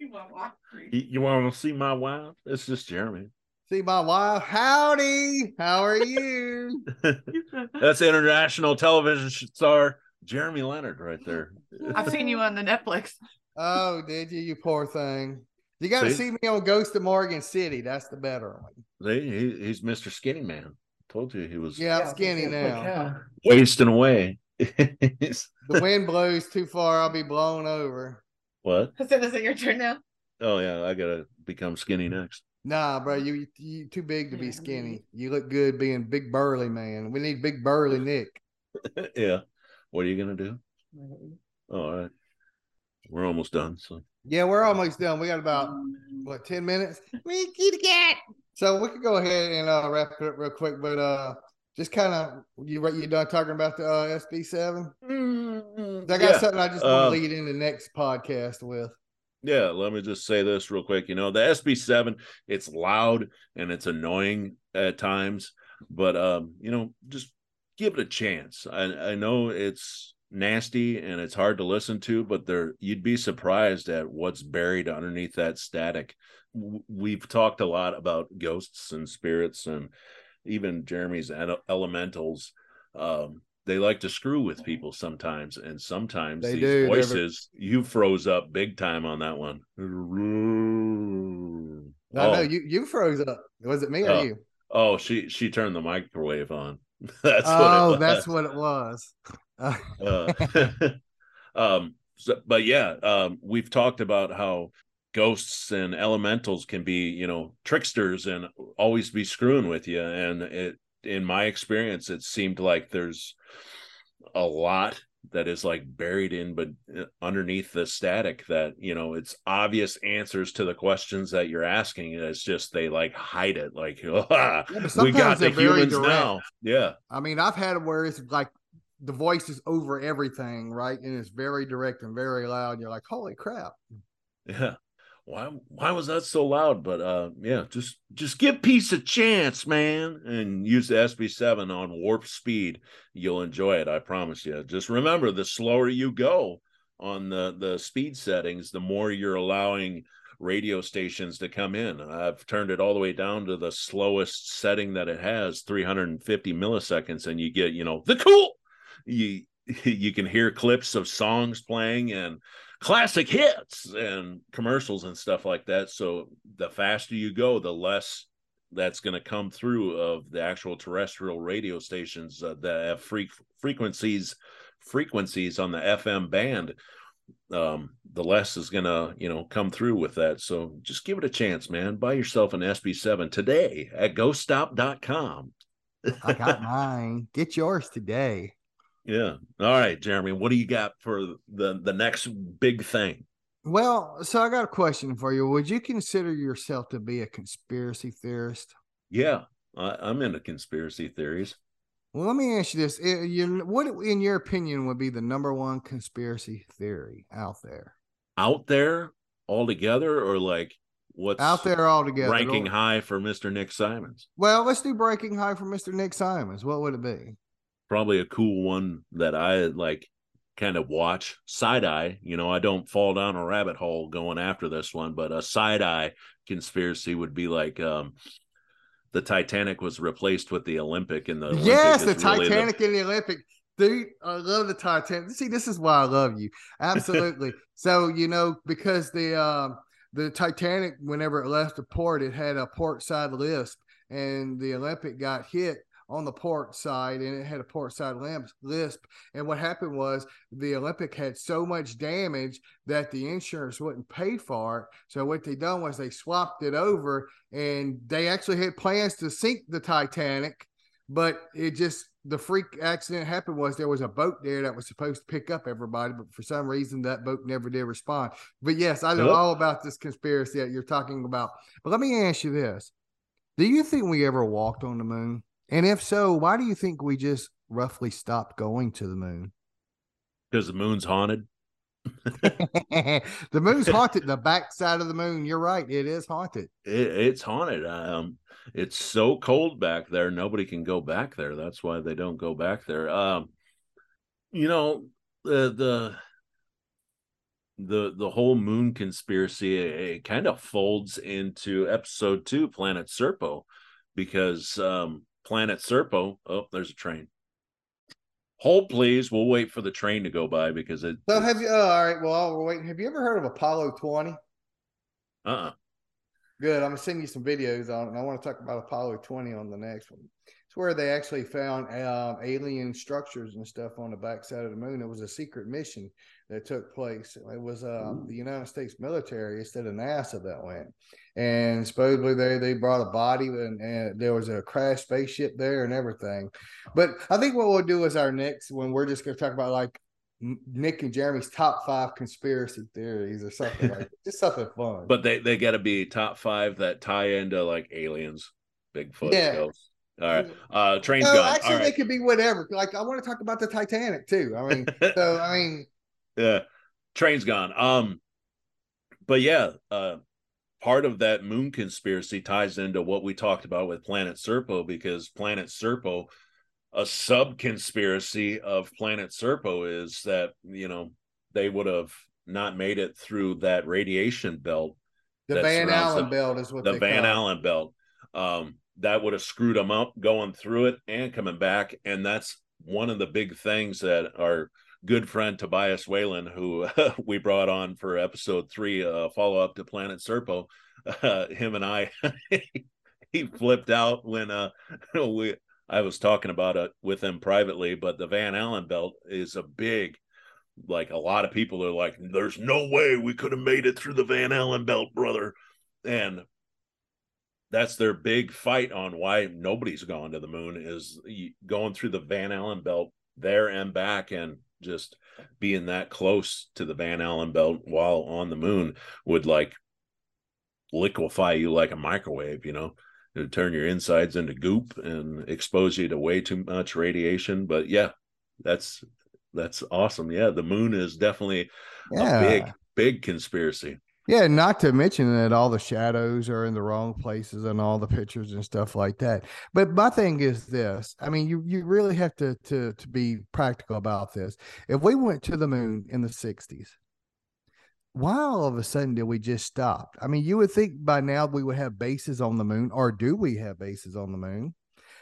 [0.00, 0.52] See my wife.
[0.92, 2.34] you, you want to see my wife?
[2.46, 3.26] It's just jeremy.
[3.68, 4.42] See my wife?
[4.42, 5.54] Howdy.
[5.58, 6.84] How are you?
[7.80, 11.52] That's international television star jeremy leonard right there.
[11.94, 13.14] I've seen you on the Netflix.
[13.56, 15.42] oh did you you poor thing?
[15.80, 16.16] You got to See?
[16.16, 17.80] see me on ghost of morgan city.
[17.80, 18.72] That's the better one.
[19.02, 20.76] See, he, he's mr skinny man.
[21.08, 23.16] Told you he was yeah i'm skinny now.
[23.44, 24.38] wasting away.
[25.70, 27.00] The wind blows too far.
[27.00, 28.22] I'll be blown over
[28.68, 29.96] what So is it your turn now?
[30.40, 34.52] oh yeah i gotta become skinny next Nah, bro, you you too big to be
[34.52, 35.02] skinny.
[35.14, 37.12] You look good being big burly man.
[37.12, 38.28] We need big burly Nick.
[39.16, 39.40] yeah
[39.90, 40.58] what are you gonna do
[41.70, 42.10] all right
[43.08, 45.18] we're almost done so Yeah, we're almost done.
[45.20, 45.70] We got about
[46.24, 47.00] what ten minutes.
[47.24, 48.16] We kitty cat.
[48.54, 51.34] So we could go ahead and uh, wrap it up real quick, but uh,
[51.78, 54.92] just kind of you you done talking about the uh, SB seven?
[55.00, 56.38] I got yeah.
[56.38, 58.90] something I just want to Uh, lead in the next podcast with.
[59.44, 61.08] Yeah, let me just say this real quick.
[61.08, 62.16] You know, the SB7,
[62.48, 65.52] it's loud and it's annoying at times,
[65.88, 67.32] but um, you know, just
[67.76, 68.66] give it a chance.
[68.70, 73.16] I, I know it's nasty and it's hard to listen to, but there you'd be
[73.16, 76.16] surprised at what's buried underneath that static.
[76.52, 79.90] We've talked a lot about ghosts and spirits and
[80.48, 82.52] even Jeremy's ele- elementals.
[82.94, 86.66] Um, they like to screw with people sometimes, and sometimes They these do.
[86.66, 89.60] They're- voices you froze up big time on that one.
[89.78, 89.82] I
[92.14, 93.44] know Oh, you you froze up.
[93.62, 94.38] Was it me or Oh, you?
[94.70, 96.78] oh, she she turned the microwave on.
[97.22, 99.12] that's oh, what that's what it was.
[99.58, 100.32] Uh, Uh,
[101.54, 104.70] um, so, but yeah, um, we've talked about how
[105.18, 108.46] ghosts and elementals can be, you know, tricksters and
[108.76, 110.00] always be screwing with you.
[110.00, 113.34] And it, in my experience, it seemed like there's
[114.36, 115.00] a lot
[115.32, 119.98] that is like buried in, but uh, underneath the static that, you know, it's obvious
[120.04, 122.14] answers to the questions that you're asking.
[122.14, 123.74] And it's just, they like hide it.
[123.74, 126.08] Like, ah, but we got the very humans direct.
[126.08, 126.40] now.
[126.62, 126.92] Yeah.
[127.10, 128.50] I mean, I've had where it's like
[129.00, 131.00] the voice is over everything, right?
[131.00, 132.78] And it's very direct and very loud.
[132.78, 133.72] You're like, holy crap.
[134.46, 134.76] Yeah.
[135.28, 136.82] Why why was that so loud?
[136.82, 140.22] But uh yeah, just just give peace a chance, man.
[140.24, 142.80] And use the SB7 on warp speed.
[143.12, 144.64] You'll enjoy it, I promise you.
[144.64, 146.62] Just remember the slower you go
[146.98, 150.04] on the the speed settings, the more you're allowing
[150.38, 152.00] radio stations to come in.
[152.00, 156.54] I've turned it all the way down to the slowest setting that it has, 350
[156.54, 158.52] milliseconds, and you get, you know, the cool.
[159.04, 159.42] You
[159.84, 162.40] you can hear clips of songs playing and
[162.80, 165.90] classic hits and commercials and stuff like that.
[165.90, 168.26] So the faster you go, the less
[168.72, 173.32] that's going to come through of the actual terrestrial radio stations uh, that have fre-
[173.60, 174.36] frequencies
[174.80, 176.74] frequencies on the FM band.
[177.52, 180.40] Um, the less is going to you know come through with that.
[180.40, 181.96] So just give it a chance, man.
[181.96, 185.52] Buy yourself an SB7 today at GhostStop.com.
[186.22, 187.28] I got mine.
[187.34, 188.54] Get yours today.
[189.08, 189.36] Yeah.
[189.58, 190.32] All right, Jeremy.
[190.32, 191.20] What do you got for
[191.52, 192.26] the the next
[192.60, 193.24] big thing?
[193.64, 195.48] Well, so I got a question for you.
[195.48, 198.74] Would you consider yourself to be a conspiracy theorist?
[199.10, 199.42] Yeah,
[199.76, 201.56] I, I'm into conspiracy theories.
[202.12, 205.54] Well, let me ask you this: you- What, in your opinion, would be the number
[205.54, 207.94] one conspiracy theory out there?
[208.36, 209.12] Out there
[209.48, 210.74] altogether, or like
[211.12, 212.30] what's Out there altogether.
[212.30, 213.50] ranking high for Mr.
[213.50, 214.28] Nick Simons?
[214.36, 215.94] Well, let's do breaking high for Mr.
[215.94, 216.62] Nick Simons.
[216.62, 217.36] What would it be?
[217.88, 220.06] Probably a cool one that I like
[220.56, 222.18] kind of watch side eye.
[222.22, 225.40] You know, I don't fall down a rabbit hole going after this one, but a
[225.40, 226.12] side eye
[226.46, 228.14] conspiracy would be like um
[229.12, 232.94] the Titanic was replaced with the Olympic and the Olympic yes, the really Titanic and
[232.94, 233.38] the Olympic.
[233.78, 235.30] Dude, I love the Titanic.
[235.30, 236.50] See, this is why I love you.
[236.80, 237.52] Absolutely.
[237.74, 239.78] so, you know, because the um
[240.12, 243.78] the Titanic, whenever it left the port, it had a port side lisp,
[244.10, 245.78] and the Olympic got hit
[246.08, 248.16] on the port side and it had a port side
[248.62, 249.04] lisp.
[249.34, 254.38] And what happened was the Olympic had so much damage that the insurance wouldn't pay
[254.38, 254.84] for it.
[255.08, 259.30] So what they done was they swapped it over and they actually had plans to
[259.30, 260.66] sink the Titanic,
[261.08, 264.86] but it just the freak accident happened was there was a boat there that was
[264.86, 268.32] supposed to pick up everybody, but for some reason that boat never did respond.
[268.60, 269.34] But yes, I know Yep.
[269.34, 271.50] all about this conspiracy that you're talking about.
[271.82, 272.92] But let me ask you this.
[273.56, 275.42] Do you think we ever walked on the moon?
[275.68, 279.52] And if so, why do you think we just roughly stopped going to the moon?
[280.50, 281.46] because the moon's haunted.
[282.04, 284.26] the moon's haunted.
[284.26, 285.44] The back side of the moon.
[285.44, 285.88] You're right.
[285.88, 286.68] It is haunted.
[286.84, 287.84] It, it's haunted.
[287.86, 288.38] Um,
[288.74, 290.30] it's so cold back there.
[290.30, 291.54] Nobody can go back there.
[291.54, 293.08] That's why they don't go back there.
[293.10, 293.50] Um,
[294.52, 295.04] you know
[295.44, 296.16] the the
[297.78, 303.64] the the whole moon conspiracy it, it kind of folds into episode two, Planet Serpo,
[304.16, 306.38] because um, Planet Serpo.
[306.46, 307.28] Oh, there's a train.
[308.58, 309.30] Hold, please.
[309.30, 311.16] We'll wait for the train to go by because it.
[311.28, 311.68] So have you?
[311.68, 312.20] Oh, all right.
[312.20, 312.88] Well, while we're waiting.
[312.88, 314.34] Have you ever heard of Apollo 20?
[315.46, 315.48] Uh.
[315.48, 315.72] uh
[316.60, 316.82] Good.
[316.82, 318.10] I'm gonna send you some videos on it.
[318.10, 320.20] And I want to talk about Apollo 20 on the next one.
[320.46, 324.76] It's where they actually found um, alien structures and stuff on the backside of the
[324.76, 325.00] moon.
[325.00, 326.10] It was a secret mission
[326.50, 327.36] that took place.
[327.36, 330.88] It was um, the United States military instead of NASA that went.
[331.36, 335.84] And supposedly they they brought a body and, and there was a crashed spaceship there
[335.84, 336.50] and everything.
[336.94, 339.72] But I think what we'll do is our next when we're just gonna talk about
[339.72, 340.00] like
[340.40, 344.10] Nick and Jeremy's top five conspiracy theories or something like that.
[344.24, 345.06] just something fun.
[345.06, 348.52] But they they got to be top five that tie into like aliens,
[348.94, 349.54] Bigfoot, Yeah.
[349.54, 349.90] ghosts.
[350.20, 350.50] All right.
[350.70, 351.54] Uh, train's no, gone.
[351.54, 351.94] actually, All they right.
[351.94, 352.66] could be whatever.
[352.70, 354.54] Like I want to talk about the Titanic too.
[354.56, 355.86] I mean, so I mean,
[356.38, 356.60] yeah,
[357.14, 357.72] train's gone.
[357.76, 358.20] Um,
[359.26, 360.16] but yeah, uh,
[360.82, 365.28] part of that moon conspiracy ties into what we talked about with Planet Serpo because
[365.28, 366.26] Planet Serpo,
[366.92, 371.12] a sub conspiracy of Planet Serpo is that you know
[371.52, 372.12] they would have
[372.46, 374.96] not made it through that radiation belt
[375.48, 377.28] the Van Allen belt is what the they Van it.
[377.28, 377.94] Allen belt.
[378.34, 381.94] Um, that would have screwed them up going through it and coming back.
[382.04, 384.70] And that's one of the big things that our
[385.04, 386.88] good friend Tobias Whalen, who
[387.24, 390.66] we brought on for episode three, uh, follow up to Planet Serpo,
[391.22, 392.10] uh, him and I,
[393.32, 394.70] he flipped out when uh,
[395.14, 395.56] we.
[395.90, 399.62] I was talking about it with him privately, but the Van Allen belt is a
[399.62, 400.18] big
[400.86, 403.98] like a lot of people are like, there's no way we could have made it
[403.98, 405.54] through the Van Allen belt, brother.
[406.04, 406.42] And
[407.70, 411.20] that's their big fight on why nobody's gone to the moon is
[411.66, 415.16] going through the Van Allen belt there and back and just
[415.60, 419.74] being that close to the Van Allen belt while on the moon would like
[420.92, 422.94] liquefy you like a microwave, you know.
[423.34, 427.66] It would turn your insides into goop and expose you to way too much radiation.
[427.66, 428.10] But yeah,
[428.64, 429.04] that's
[429.54, 430.32] that's awesome.
[430.32, 431.70] Yeah, the moon is definitely
[432.10, 432.38] Yeah.
[432.38, 433.98] a big, big conspiracy.
[434.28, 437.98] Yeah, not to mention that all the shadows are in the wrong places and all
[437.98, 439.44] the pictures and stuff like that.
[439.72, 443.38] But my thing is this: I mean, you you really have to to to be
[443.52, 444.58] practical about this.
[444.86, 446.88] If we went to the moon in the '60s,
[448.12, 450.14] why all of a sudden did we just stop?
[450.20, 453.10] I mean, you would think by now we would have bases on the moon, or
[453.12, 454.74] do we have bases on the moon?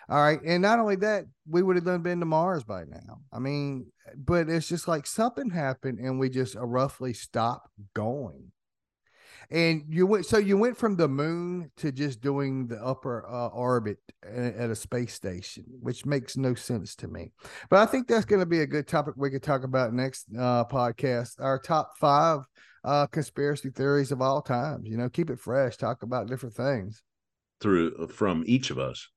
[0.08, 3.20] All right, and not only that, we would have done been to Mars by now.
[3.32, 3.86] I mean,
[4.16, 8.50] but it's just like something happened, and we just roughly stopped going
[9.50, 13.48] and you went so you went from the moon to just doing the upper uh,
[13.48, 17.30] orbit at a space station which makes no sense to me
[17.70, 20.26] but i think that's going to be a good topic we could talk about next
[20.38, 22.40] uh, podcast our top five
[22.84, 27.02] uh, conspiracy theories of all times you know keep it fresh talk about different things
[27.60, 29.08] through from each of us.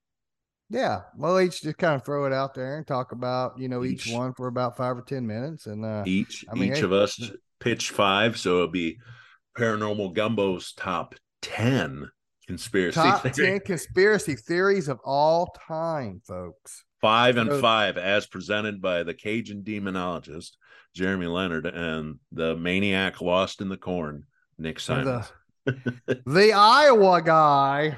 [0.69, 3.83] yeah well each just kind of throw it out there and talk about you know
[3.83, 4.13] each, Each.
[4.13, 6.93] one for about five or ten minutes and uh Each I mean, each hey, of
[6.93, 7.19] us
[7.59, 8.97] pitch five, so it'll be
[9.59, 12.09] Paranormal Gumbo's top ten
[12.47, 13.47] conspiracy top theory.
[13.51, 19.13] 10 conspiracy theories of all time folks Five and So- five, as presented by the
[19.13, 20.51] Cajun demonologist
[20.95, 24.23] Jeremy Leonard and the maniac lost in the corn,
[24.57, 25.31] Nick Simons.
[25.65, 27.97] the, the Iowa guy.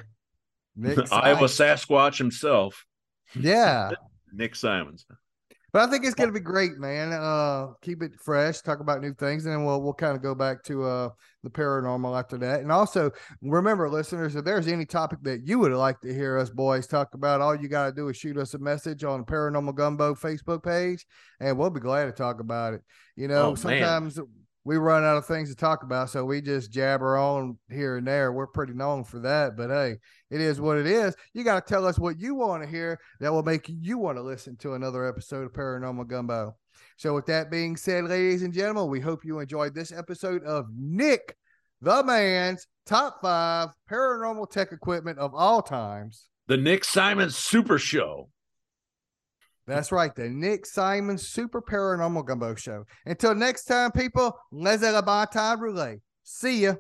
[0.76, 2.86] Nick Iowa Sasquatch himself,
[3.34, 3.92] Yeah.
[4.32, 5.06] Nick Simons.
[5.74, 7.14] But I think it's gonna be great, man.
[7.14, 10.36] Uh, keep it fresh, talk about new things, and then we'll we'll kind of go
[10.36, 11.10] back to uh
[11.44, 12.60] the paranormal after that.
[12.60, 13.12] And also
[13.42, 17.14] remember, listeners, if there's any topic that you would like to hear us boys talk
[17.14, 20.64] about, all you gotta do is shoot us a message on the Paranormal Gumbo Facebook
[20.64, 21.06] page,
[21.40, 22.82] and we'll be glad to talk about it.
[23.16, 24.12] You know, Oh, man.
[24.64, 28.08] We run out of things to talk about, so we just jabber on here and
[28.08, 28.32] there.
[28.32, 29.98] We're pretty known for that, but hey,
[30.30, 31.16] it is what it is.
[31.34, 34.18] You got to tell us what you want to hear that will make you want
[34.18, 36.56] to listen to another episode of Paranormal Gumbo.
[36.98, 40.68] So, with that being said, ladies and gentlemen, we hope you enjoyed this episode of
[40.76, 41.36] Nick
[41.82, 46.30] the Man's Top Five Paranormal Tech Equipment of All Times.
[46.48, 48.30] The Nick Simon Super Show.
[49.72, 52.84] That's right, the Nick Simon Super Paranormal Gumbo Show.
[53.06, 55.96] Until next time, people, les la.
[56.24, 56.76] See ya.